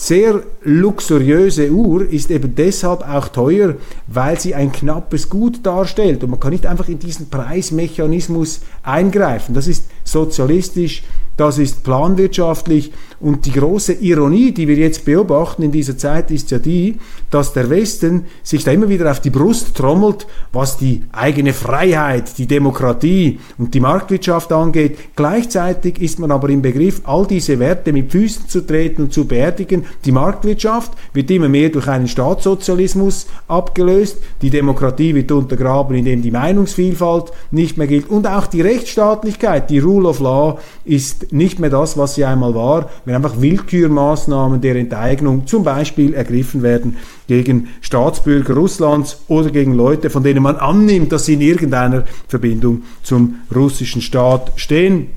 sehr 0.00 0.42
luxuriöse 0.62 1.72
Uhr 1.72 2.08
ist 2.08 2.30
eben 2.30 2.54
deshalb 2.54 3.02
auch 3.02 3.26
teuer, 3.28 3.74
weil 4.06 4.38
sie 4.38 4.54
ein 4.54 4.70
knappes 4.70 5.28
Gut 5.28 5.66
darstellt. 5.66 6.22
Und 6.22 6.30
man 6.30 6.38
kann 6.38 6.52
nicht 6.52 6.66
einfach 6.66 6.88
in 6.88 7.00
diesen 7.00 7.28
Preismechanismus 7.30 8.60
eingreifen. 8.84 9.56
Das 9.56 9.66
ist 9.66 9.86
sozialistisch, 10.10 11.02
das 11.38 11.58
ist 11.58 11.84
planwirtschaftlich. 11.84 12.92
Und 13.20 13.46
die 13.46 13.52
große 13.52 13.94
Ironie, 13.94 14.52
die 14.52 14.68
wir 14.68 14.76
jetzt 14.76 15.04
beobachten 15.04 15.62
in 15.62 15.72
dieser 15.72 15.98
Zeit, 15.98 16.30
ist 16.30 16.50
ja 16.52 16.58
die, 16.58 16.98
dass 17.30 17.52
der 17.52 17.68
Westen 17.68 18.26
sich 18.42 18.62
da 18.62 18.70
immer 18.70 18.88
wieder 18.88 19.10
auf 19.10 19.20
die 19.20 19.30
Brust 19.30 19.74
trommelt, 19.76 20.26
was 20.52 20.78
die 20.78 21.02
eigene 21.12 21.52
Freiheit, 21.52 22.38
die 22.38 22.46
Demokratie 22.46 23.40
und 23.56 23.74
die 23.74 23.80
Marktwirtschaft 23.80 24.52
angeht. 24.52 24.98
Gleichzeitig 25.16 26.00
ist 26.00 26.20
man 26.20 26.30
aber 26.30 26.48
im 26.48 26.62
Begriff, 26.62 27.02
all 27.04 27.26
diese 27.26 27.58
Werte 27.58 27.92
mit 27.92 28.12
Füßen 28.12 28.48
zu 28.48 28.64
treten 28.66 29.02
und 29.02 29.12
zu 29.12 29.26
beerdigen. 29.26 29.84
Die 30.04 30.12
Marktwirtschaft 30.12 30.92
wird 31.12 31.30
immer 31.30 31.48
mehr 31.48 31.70
durch 31.70 31.88
einen 31.88 32.08
Staatssozialismus 32.08 33.26
abgelöst. 33.48 34.18
Die 34.42 34.50
Demokratie 34.50 35.14
wird 35.14 35.32
untergraben, 35.32 35.96
indem 35.96 36.22
die 36.22 36.30
Meinungsvielfalt 36.30 37.32
nicht 37.50 37.78
mehr 37.78 37.88
gilt. 37.88 38.08
Und 38.10 38.28
auch 38.28 38.46
die 38.46 38.60
Rechtsstaatlichkeit, 38.60 39.70
die 39.70 39.80
Rule 39.80 39.97
of 40.06 40.20
Law, 40.20 40.58
ist 40.84 41.32
nicht 41.32 41.58
mehr 41.58 41.70
das, 41.70 41.96
was 41.96 42.14
sie 42.14 42.24
einmal 42.24 42.54
war, 42.54 42.90
wenn 43.04 43.14
einfach 43.14 43.40
Willkürmaßnahmen 43.40 44.60
der 44.60 44.76
Enteignung 44.76 45.46
zum 45.46 45.64
Beispiel 45.64 46.14
ergriffen 46.14 46.62
werden 46.62 46.96
gegen 47.26 47.68
Staatsbürger 47.80 48.54
Russlands 48.54 49.22
oder 49.28 49.50
gegen 49.50 49.74
Leute, 49.74 50.10
von 50.10 50.22
denen 50.22 50.42
man 50.42 50.56
annimmt, 50.56 51.12
dass 51.12 51.26
sie 51.26 51.34
in 51.34 51.40
irgendeiner 51.40 52.04
Verbindung 52.26 52.82
zum 53.02 53.36
russischen 53.54 54.02
Staat 54.02 54.52
stehen. 54.56 55.08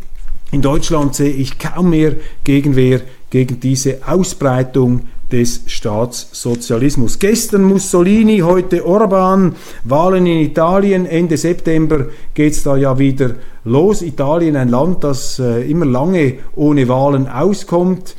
In 0.51 0.61
Deutschland 0.61 1.15
sehe 1.15 1.31
ich 1.31 1.59
kaum 1.59 1.91
mehr 1.91 2.15
Gegenwehr 2.43 3.01
gegen 3.29 3.59
diese 3.59 3.99
Ausbreitung 4.05 5.07
des 5.31 5.61
Staatssozialismus. 5.65 7.19
Gestern 7.19 7.63
Mussolini, 7.63 8.39
heute 8.39 8.85
Orban, 8.85 9.55
Wahlen 9.83 10.25
in 10.25 10.39
Italien, 10.39 11.05
Ende 11.05 11.37
September 11.37 12.07
geht 12.33 12.53
es 12.53 12.63
da 12.63 12.75
ja 12.75 12.97
wieder 12.99 13.35
los. 13.63 14.01
Italien, 14.01 14.55
ein 14.55 14.69
Land, 14.69 15.03
das 15.03 15.39
äh, 15.39 15.69
immer 15.69 15.85
lange 15.85 16.35
ohne 16.55 16.87
Wahlen 16.87 17.27
auskommt. 17.27 18.15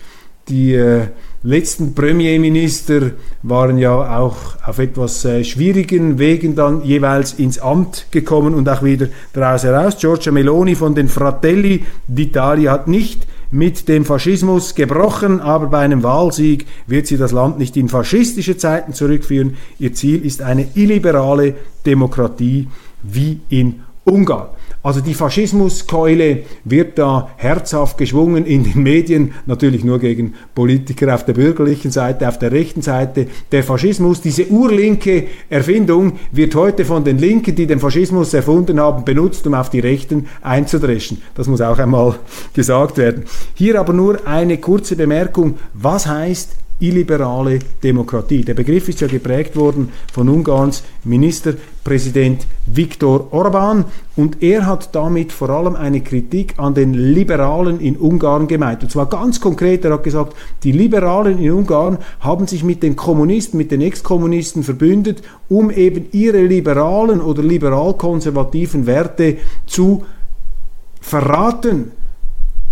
Die 0.48 0.74
äh, 0.74 1.08
letzten 1.42 1.94
Premierminister 1.94 3.12
waren 3.42 3.78
ja 3.78 4.18
auch 4.18 4.36
auf 4.64 4.78
etwas 4.78 5.24
äh, 5.24 5.44
schwierigen 5.44 6.18
Wegen 6.18 6.54
dann 6.54 6.84
jeweils 6.84 7.34
ins 7.34 7.58
Amt 7.58 8.06
gekommen 8.10 8.54
und 8.54 8.68
auch 8.68 8.82
wieder 8.82 9.08
daraus 9.32 9.64
heraus. 9.64 9.98
Giorgia 9.98 10.32
Meloni 10.32 10.74
von 10.74 10.94
den 10.94 11.08
Fratelli 11.08 11.84
d'Italia 12.12 12.70
hat 12.70 12.88
nicht 12.88 13.26
mit 13.52 13.86
dem 13.86 14.04
Faschismus 14.04 14.74
gebrochen, 14.74 15.38
aber 15.40 15.66
bei 15.66 15.80
einem 15.80 16.02
Wahlsieg 16.02 16.66
wird 16.86 17.06
sie 17.06 17.18
das 17.18 17.32
Land 17.32 17.58
nicht 17.58 17.76
in 17.76 17.88
faschistische 17.88 18.56
Zeiten 18.56 18.94
zurückführen. 18.94 19.56
Ihr 19.78 19.92
Ziel 19.92 20.24
ist 20.24 20.42
eine 20.42 20.66
illiberale 20.74 21.54
Demokratie 21.84 22.68
wie 23.02 23.40
in 23.50 23.82
Ungarn. 24.04 24.48
Also 24.84 25.00
die 25.00 25.14
Faschismuskeule 25.14 26.42
wird 26.64 26.98
da 26.98 27.30
herzhaft 27.36 27.98
geschwungen 27.98 28.44
in 28.44 28.64
den 28.64 28.82
Medien, 28.82 29.32
natürlich 29.46 29.84
nur 29.84 30.00
gegen 30.00 30.34
Politiker 30.56 31.14
auf 31.14 31.24
der 31.24 31.34
bürgerlichen 31.34 31.92
Seite, 31.92 32.28
auf 32.28 32.38
der 32.38 32.50
rechten 32.50 32.82
Seite. 32.82 33.28
Der 33.52 33.62
Faschismus, 33.62 34.20
diese 34.20 34.48
urlinke 34.48 35.28
Erfindung, 35.48 36.18
wird 36.32 36.56
heute 36.56 36.84
von 36.84 37.04
den 37.04 37.18
Linken, 37.18 37.54
die 37.54 37.66
den 37.66 37.78
Faschismus 37.78 38.34
erfunden 38.34 38.80
haben, 38.80 39.04
benutzt, 39.04 39.46
um 39.46 39.54
auf 39.54 39.70
die 39.70 39.80
Rechten 39.80 40.26
einzudreschen. 40.42 41.22
Das 41.34 41.46
muss 41.46 41.60
auch 41.60 41.78
einmal 41.78 42.16
gesagt 42.54 42.98
werden. 42.98 43.24
Hier 43.54 43.78
aber 43.78 43.92
nur 43.92 44.26
eine 44.26 44.58
kurze 44.58 44.96
Bemerkung. 44.96 45.58
Was 45.74 46.08
heißt 46.08 46.56
illiberale 46.82 47.60
Demokratie. 47.82 48.44
Der 48.44 48.54
Begriff 48.54 48.88
ist 48.88 49.00
ja 49.00 49.06
geprägt 49.06 49.56
worden 49.56 49.90
von 50.12 50.28
Ungarns 50.28 50.82
Ministerpräsident 51.04 52.46
Viktor 52.66 53.32
Orban 53.32 53.84
und 54.16 54.42
er 54.42 54.66
hat 54.66 54.94
damit 54.94 55.32
vor 55.32 55.50
allem 55.50 55.76
eine 55.76 56.00
Kritik 56.00 56.54
an 56.58 56.74
den 56.74 56.92
Liberalen 56.92 57.80
in 57.80 57.96
Ungarn 57.96 58.48
gemeint. 58.48 58.82
Und 58.82 58.90
zwar 58.90 59.06
ganz 59.06 59.40
konkret, 59.40 59.84
er 59.84 59.92
hat 59.92 60.02
gesagt, 60.02 60.34
die 60.64 60.72
Liberalen 60.72 61.38
in 61.38 61.52
Ungarn 61.52 61.98
haben 62.20 62.46
sich 62.46 62.64
mit 62.64 62.82
den 62.82 62.96
Kommunisten, 62.96 63.56
mit 63.58 63.70
den 63.70 63.80
Ex-Kommunisten 63.80 64.64
verbündet, 64.64 65.22
um 65.48 65.70
eben 65.70 66.06
ihre 66.12 66.42
liberalen 66.42 67.20
oder 67.20 67.42
liberal-konservativen 67.42 68.86
Werte 68.86 69.38
zu 69.66 70.04
verraten 71.00 71.92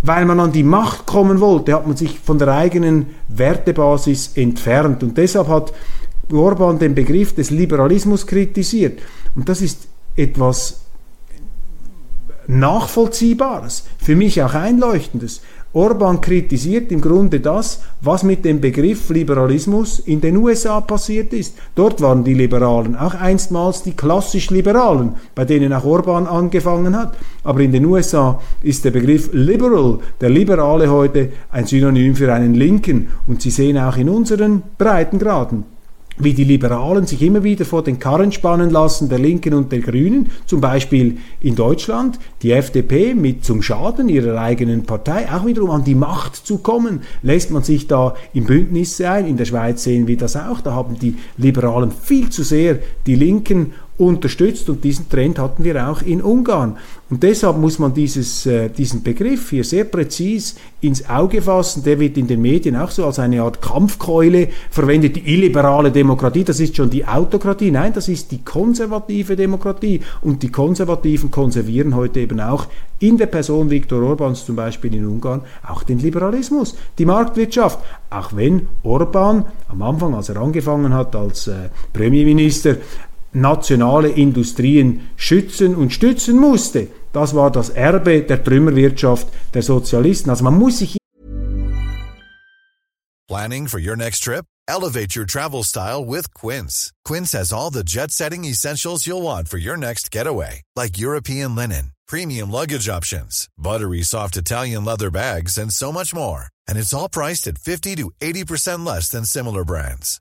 weil 0.03 0.25
man 0.25 0.41
an 0.41 0.53
die 0.53 0.63
Macht 0.63 1.07
kommen 1.07 1.41
wollte, 1.41 1.75
hat 1.75 1.87
man 1.87 1.97
sich 1.97 2.19
von 2.19 2.39
der 2.39 2.49
eigenen 2.49 3.07
Wertebasis 3.29 4.33
entfernt. 4.35 5.03
Und 5.03 5.19
deshalb 5.19 5.49
hat 5.49 5.73
Orban 6.33 6.79
den 6.79 6.95
Begriff 6.95 7.35
des 7.35 7.51
Liberalismus 7.51 8.27
kritisiert. 8.27 9.01
Und 9.35 9.49
das 9.49 9.61
ist 9.61 9.89
etwas 10.17 10.81
Nachvollziehbares, 12.47 13.85
für 13.99 14.17
mich 14.17 14.43
auch 14.43 14.55
Einleuchtendes. 14.55 15.43
Orban 15.73 16.21
kritisiert 16.21 16.91
im 16.91 17.01
Grunde 17.01 17.39
das, 17.39 17.81
was 18.01 18.25
mit 18.25 18.45
dem 18.45 18.61
Begriff 18.61 19.09
Liberalismus 19.09 20.01
in 20.01 20.21
den 20.21 20.37
USA 20.37 20.81
passiert 20.81 21.33
ist. 21.33 21.57
Dort 21.77 22.01
waren 22.01 22.25
die 22.25 22.35
Liberalen 22.35 22.97
auch 22.97 23.15
einstmals 23.15 23.85
die 23.85 23.93
klassisch 23.93 24.51
Liberalen, 24.51 25.15
bei 25.35 25.45
denen 25.45 25.73
auch 25.73 25.85
Orban 25.85 26.27
angefangen 26.27 26.97
hat. 26.97 27.17
Aber 27.45 27.61
in 27.61 27.71
den 27.71 27.85
USA 27.85 28.41
ist 28.63 28.85
der 28.85 28.91
Begriff 28.91 29.31
Liberal, 29.33 30.01
der 30.21 30.31
Liberale 30.31 30.91
heute, 30.91 31.31
ein 31.53 31.67
Synonym 31.67 32.17
für 32.17 32.33
einen 32.33 32.55
Linken. 32.55 33.09
Und 33.29 33.41
Sie 33.41 33.51
sehen 33.51 33.79
auch 33.79 33.97
in 33.97 34.09
unseren 34.09 34.63
Breitengraden 34.77 35.80
wie 36.23 36.35
die 36.35 36.45
Liberalen 36.45 37.07
sich 37.07 37.23
immer 37.23 37.43
wieder 37.45 37.65
vor 37.65 37.83
den 37.83 37.99
Karren 37.99 38.33
spannen 38.33 38.71
lassen, 38.71 39.09
der 39.09 39.19
Linken 39.19 39.55
und 39.55 39.73
der 39.73 39.81
Grünen, 39.81 40.31
zum 40.47 40.61
Beispiel 40.61 41.19
in 41.41 41.55
Deutschland, 41.55 42.19
die 42.43 42.53
FDP 42.53 43.15
mit 43.15 43.45
zum 43.45 43.63
Schaden 43.63 44.09
ihrer 44.09 44.41
eigenen 44.41 44.85
Partei, 44.85 45.27
auch 45.33 45.47
wiederum 45.47 45.71
an 45.71 45.85
die 45.85 45.95
Macht 45.95 46.37
zu 46.37 46.59
kommen, 46.59 47.01
lässt 47.23 47.51
man 47.51 47.63
sich 47.63 47.87
da 47.87 48.15
in 48.33 48.45
Bündnisse 48.45 49.11
ein. 49.11 49.27
In 49.27 49.37
der 49.37 49.45
Schweiz 49.45 49.83
sehen 49.83 50.07
wir 50.07 50.17
das 50.17 50.37
auch, 50.37 50.61
da 50.61 50.73
haben 50.73 50.99
die 50.99 51.17
Liberalen 51.37 51.91
viel 51.91 52.31
zu 52.31 52.43
sehr 52.43 52.79
die 53.07 53.15
Linken 53.15 53.73
unterstützt 54.01 54.71
und 54.71 54.83
diesen 54.83 55.09
Trend 55.11 55.39
hatten 55.39 55.63
wir 55.63 55.89
auch 55.89 56.01
in 56.01 56.23
Ungarn. 56.23 56.79
Und 57.11 57.23
deshalb 57.23 57.59
muss 57.59 57.79
man 57.79 57.93
dieses, 57.93 58.47
äh, 58.47 58.71
diesen 58.71 59.03
Begriff 59.03 59.51
hier 59.51 59.65
sehr 59.65 59.85
präzis 59.85 60.55
ins 60.81 61.09
Auge 61.09 61.43
fassen. 61.43 61.83
Der 61.83 62.01
wird 62.01 62.17
in 62.17 62.27
den 62.27 62.41
Medien 62.41 62.77
auch 62.77 62.91
so 62.91 63.05
als 63.05 63.19
eine 63.19 63.43
Art 63.43 63.61
Kampfkeule 63.61 64.49
verwendet. 64.71 65.17
Die 65.17 65.35
illiberale 65.35 65.91
Demokratie, 65.91 66.45
das 66.45 66.61
ist 66.61 66.77
schon 66.77 66.89
die 66.89 67.05
Autokratie. 67.05 67.71
Nein, 67.71 67.93
das 67.93 68.09
ist 68.09 68.31
die 68.31 68.43
konservative 68.43 69.37
Demokratie. 69.37 70.01
Und 70.23 70.43
die 70.43 70.51
Konservativen 70.51 71.31
konservieren 71.31 71.95
heute 71.95 72.21
eben 72.21 72.41
auch 72.41 72.67
in 73.01 73.19
der 73.19 73.27
Person 73.27 73.71
Viktor 73.71 74.03
Orbans 74.03 74.47
zum 74.47 74.57
Beispiel 74.57 74.95
in 74.95 75.07
Ungarn 75.07 75.43
auch 75.67 75.83
den 75.83 75.99
Liberalismus, 75.99 76.77
die 76.99 77.07
Marktwirtschaft. 77.07 77.81
Auch 78.11 78.37
wenn 78.37 78.69
Orban 78.83 79.47
am 79.69 79.83
Anfang, 79.83 80.15
als 80.15 80.29
er 80.29 80.37
angefangen 80.37 80.95
hat 80.95 81.17
als 81.17 81.49
äh, 81.49 81.71
Premierminister, 81.93 82.77
nationale 83.33 84.09
Industrien 84.09 85.09
schützen 85.17 85.75
und 85.75 85.93
stützen 85.93 86.39
musste. 86.39 86.89
Das 87.13 87.35
war 87.35 87.51
das 87.51 87.71
Erbe 87.71 88.23
der 88.23 88.43
Trümmerwirtschaft 88.43 89.29
der 89.55 89.63
Sozialisten. 89.63 90.31
Also 90.31 90.45
man 90.45 90.59
muss 90.59 90.79
sich 90.79 90.97
Planning 93.31 93.69
for 93.69 93.79
your 93.79 93.95
next 93.95 94.25
trip? 94.25 94.45
Elevate 94.67 95.15
your 95.15 95.25
travel 95.25 95.63
style 95.63 96.05
with 96.05 96.35
Quince. 96.35 96.93
Quince 97.05 97.31
has 97.31 97.53
all 97.53 97.71
the 97.71 97.85
jet-setting 97.85 98.45
essentials 98.45 99.07
you'll 99.07 99.23
want 99.23 99.49
for 99.49 99.57
your 99.57 99.77
next 99.77 100.11
getaway, 100.11 100.63
like 100.75 100.99
European 100.99 101.55
linen, 101.55 101.93
premium 102.09 102.51
luggage 102.51 102.89
options, 102.89 103.49
buttery 103.57 104.03
soft 104.03 104.37
Italian 104.37 104.85
leather 104.85 105.13
bags 105.13 105.59
and 105.59 105.73
so 105.73 105.93
much 105.93 106.13
more. 106.13 106.47
And 106.67 106.77
it's 106.77 106.93
all 106.93 107.09
priced 107.09 107.47
at 107.47 107.59
50 107.59 107.97
to 107.97 108.11
80% 108.21 108.85
less 108.85 109.09
than 109.09 109.25
similar 109.25 109.65
brands. 109.65 110.21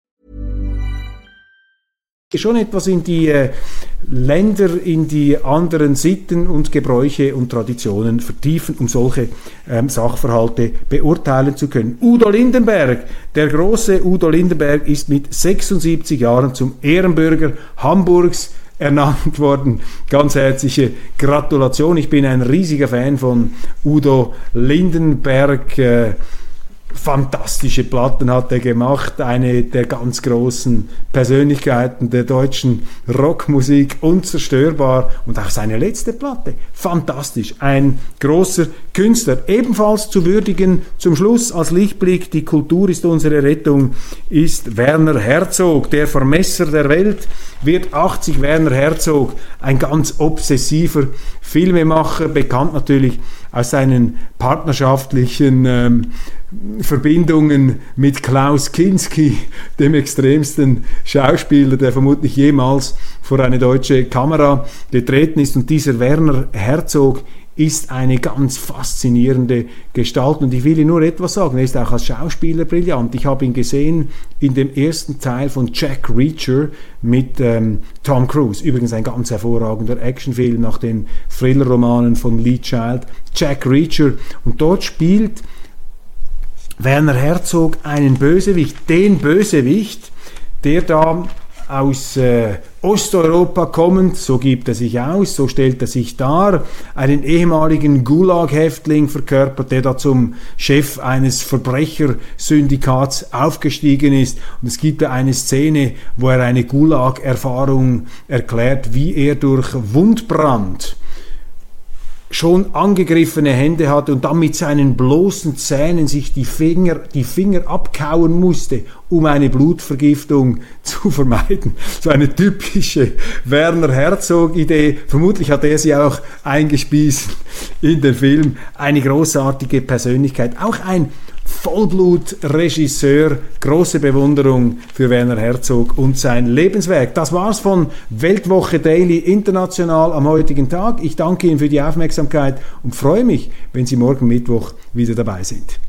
Schon 2.33 2.55
etwas 2.55 2.87
in 2.87 3.03
die 3.03 3.27
äh, 3.27 3.49
Länder, 4.09 4.69
in 4.81 5.09
die 5.09 5.37
anderen 5.43 5.95
Sitten 5.95 6.47
und 6.47 6.71
Gebräuche 6.71 7.35
und 7.35 7.49
Traditionen 7.49 8.21
vertiefen, 8.21 8.75
um 8.79 8.87
solche 8.87 9.27
ähm, 9.69 9.89
Sachverhalte 9.89 10.71
beurteilen 10.87 11.57
zu 11.57 11.67
können. 11.67 11.97
Udo 11.99 12.29
Lindenberg, 12.29 13.03
der 13.35 13.47
große 13.47 14.05
Udo 14.05 14.29
Lindenberg, 14.29 14.87
ist 14.87 15.09
mit 15.09 15.33
76 15.33 16.21
Jahren 16.21 16.55
zum 16.55 16.75
Ehrenbürger 16.81 17.51
Hamburgs 17.75 18.53
ernannt 18.79 19.37
worden. 19.37 19.81
Ganz 20.09 20.35
herzliche 20.35 20.91
Gratulation. 21.17 21.97
Ich 21.97 22.09
bin 22.09 22.25
ein 22.25 22.41
riesiger 22.41 22.87
Fan 22.87 23.17
von 23.17 23.51
Udo 23.83 24.35
Lindenberg. 24.53 25.77
Äh, 25.77 26.13
fantastische 26.93 27.83
Platten 27.83 28.31
hat 28.31 28.51
er 28.51 28.59
gemacht, 28.59 29.19
eine 29.21 29.63
der 29.63 29.85
ganz 29.85 30.21
großen 30.21 30.89
Persönlichkeiten 31.11 32.09
der 32.09 32.23
deutschen 32.23 32.83
Rockmusik, 33.07 33.97
unzerstörbar. 34.01 35.09
Und 35.25 35.39
auch 35.39 35.49
seine 35.49 35.77
letzte 35.77 36.13
Platte, 36.13 36.53
fantastisch, 36.73 37.55
ein 37.59 37.99
großer 38.19 38.67
Künstler, 38.93 39.39
ebenfalls 39.47 40.09
zu 40.09 40.25
würdigen 40.25 40.81
zum 40.97 41.15
Schluss 41.15 41.51
als 41.51 41.71
Lichtblick, 41.71 42.31
die 42.31 42.45
Kultur 42.45 42.89
ist 42.89 43.05
unsere 43.05 43.43
Rettung, 43.43 43.93
ist 44.29 44.77
Werner 44.77 45.19
Herzog, 45.19 45.89
der 45.89 46.07
Vermesser 46.07 46.65
der 46.65 46.89
Welt, 46.89 47.27
wird 47.61 47.93
80 47.93 48.41
Werner 48.41 48.71
Herzog, 48.71 49.33
ein 49.59 49.79
ganz 49.79 50.15
obsessiver 50.17 51.07
Filmemacher, 51.41 52.27
bekannt 52.27 52.73
natürlich 52.73 53.19
aus 53.51 53.71
seinen 53.71 54.17
partnerschaftlichen 54.37 55.65
ähm, 55.65 56.11
Verbindungen 56.81 57.79
mit 57.95 58.21
Klaus 58.21 58.71
Kinski, 58.73 59.37
dem 59.79 59.93
extremsten 59.93 60.83
Schauspieler, 61.05 61.77
der 61.77 61.93
vermutlich 61.93 62.35
jemals 62.35 62.95
vor 63.21 63.39
eine 63.39 63.57
deutsche 63.57 64.05
Kamera 64.05 64.65
getreten 64.91 65.39
ist. 65.39 65.55
Und 65.55 65.69
dieser 65.69 65.99
Werner 65.99 66.49
Herzog 66.51 67.23
ist 67.55 67.91
eine 67.91 68.17
ganz 68.17 68.57
faszinierende 68.57 69.65
Gestalt. 69.93 70.39
Und 70.39 70.53
ich 70.53 70.63
will 70.63 70.77
Ihnen 70.77 70.87
nur 70.87 71.01
etwas 71.01 71.35
sagen, 71.35 71.57
er 71.57 71.63
ist 71.63 71.77
auch 71.77 71.91
als 71.91 72.05
Schauspieler 72.05 72.65
brillant. 72.65 73.13
Ich 73.15 73.25
habe 73.25 73.45
ihn 73.45 73.53
gesehen 73.53 74.09
in 74.39 74.53
dem 74.53 74.73
ersten 74.73 75.19
Teil 75.19 75.49
von 75.49 75.69
Jack 75.73 76.09
Reacher 76.09 76.69
mit 77.01 77.39
ähm, 77.39 77.79
Tom 78.03 78.27
Cruise. 78.27 78.63
Übrigens 78.63 78.93
ein 78.93 79.03
ganz 79.03 79.31
hervorragender 79.31 80.01
Actionfilm 80.01 80.61
nach 80.61 80.77
den 80.77 81.07
Thriller-Romanen 81.29 82.15
von 82.15 82.39
Lee 82.39 82.57
Child. 82.57 83.01
Jack 83.35 83.65
Reacher. 83.65 84.13
Und 84.43 84.59
dort 84.59 84.83
spielt 84.83 85.43
Werner 86.83 87.13
Herzog 87.13 87.77
einen 87.83 88.15
Bösewicht, 88.15 88.89
den 88.89 89.19
Bösewicht, 89.19 90.11
der 90.63 90.81
da 90.81 91.27
aus 91.67 92.17
äh, 92.17 92.55
Osteuropa 92.81 93.67
kommend, 93.67 94.17
so 94.17 94.39
gibt 94.39 94.67
er 94.67 94.73
sich 94.73 94.99
aus, 94.99 95.35
so 95.35 95.47
stellt 95.47 95.81
er 95.81 95.87
sich 95.87 96.17
dar, 96.17 96.63
einen 96.95 97.23
ehemaligen 97.23 98.03
Gulag-Häftling 98.03 99.09
verkörpert, 99.09 99.71
der 99.71 99.83
da 99.83 99.95
zum 99.95 100.33
Chef 100.57 100.97
eines 100.97 101.43
Verbrechersyndikats 101.43 103.31
aufgestiegen 103.31 104.13
ist. 104.13 104.39
Und 104.61 104.67
es 104.69 104.79
gibt 104.79 105.03
da 105.03 105.11
eine 105.11 105.35
Szene, 105.35 105.93
wo 106.17 106.29
er 106.29 106.41
eine 106.41 106.63
Gulag-Erfahrung 106.63 108.07
erklärt, 108.27 108.95
wie 108.95 109.13
er 109.15 109.35
durch 109.35 109.69
Wundbrand 109.73 110.97
schon 112.31 112.73
angegriffene 112.73 113.51
Hände 113.51 113.89
hatte 113.89 114.13
und 114.13 114.25
dann 114.25 114.39
mit 114.39 114.55
seinen 114.55 114.95
bloßen 114.95 115.57
Zähnen 115.57 116.07
sich 116.07 116.33
die 116.33 116.45
Finger, 116.45 116.95
die 117.13 117.23
Finger 117.23 117.67
abkauen 117.67 118.39
musste, 118.39 118.83
um 119.09 119.25
eine 119.25 119.49
Blutvergiftung 119.49 120.61
zu 120.83 121.11
vermeiden. 121.11 121.75
So 121.99 122.09
eine 122.09 122.33
typische 122.33 123.13
Werner 123.45 123.91
Herzog-Idee. 123.91 124.99
Vermutlich 125.07 125.51
hat 125.51 125.63
er 125.63 125.77
sie 125.77 125.93
auch 125.93 126.19
eingespielt 126.43 127.19
in 127.81 128.01
den 128.01 128.15
Film. 128.15 128.55
Eine 128.75 129.01
großartige 129.01 129.81
Persönlichkeit. 129.81 130.55
Auch 130.59 130.79
ein 130.85 131.09
Vollblut-Regisseur, 131.51 133.37
große 133.59 133.99
Bewunderung 133.99 134.77
für 134.93 135.09
Werner 135.09 135.37
Herzog 135.37 135.97
und 135.97 136.17
sein 136.17 136.47
Lebenswerk. 136.47 137.13
Das 137.13 137.31
war's 137.33 137.59
von 137.59 137.87
Weltwoche 138.09 138.79
Daily 138.79 139.17
International 139.17 140.13
am 140.13 140.27
heutigen 140.27 140.69
Tag. 140.69 141.03
Ich 141.03 141.15
danke 141.15 141.47
Ihnen 141.47 141.59
für 141.59 141.69
die 141.69 141.81
Aufmerksamkeit 141.81 142.59
und 142.83 142.95
freue 142.95 143.23
mich, 143.23 143.51
wenn 143.73 143.85
Sie 143.85 143.95
morgen 143.95 144.27
Mittwoch 144.27 144.73
wieder 144.93 145.13
dabei 145.13 145.43
sind. 145.43 145.79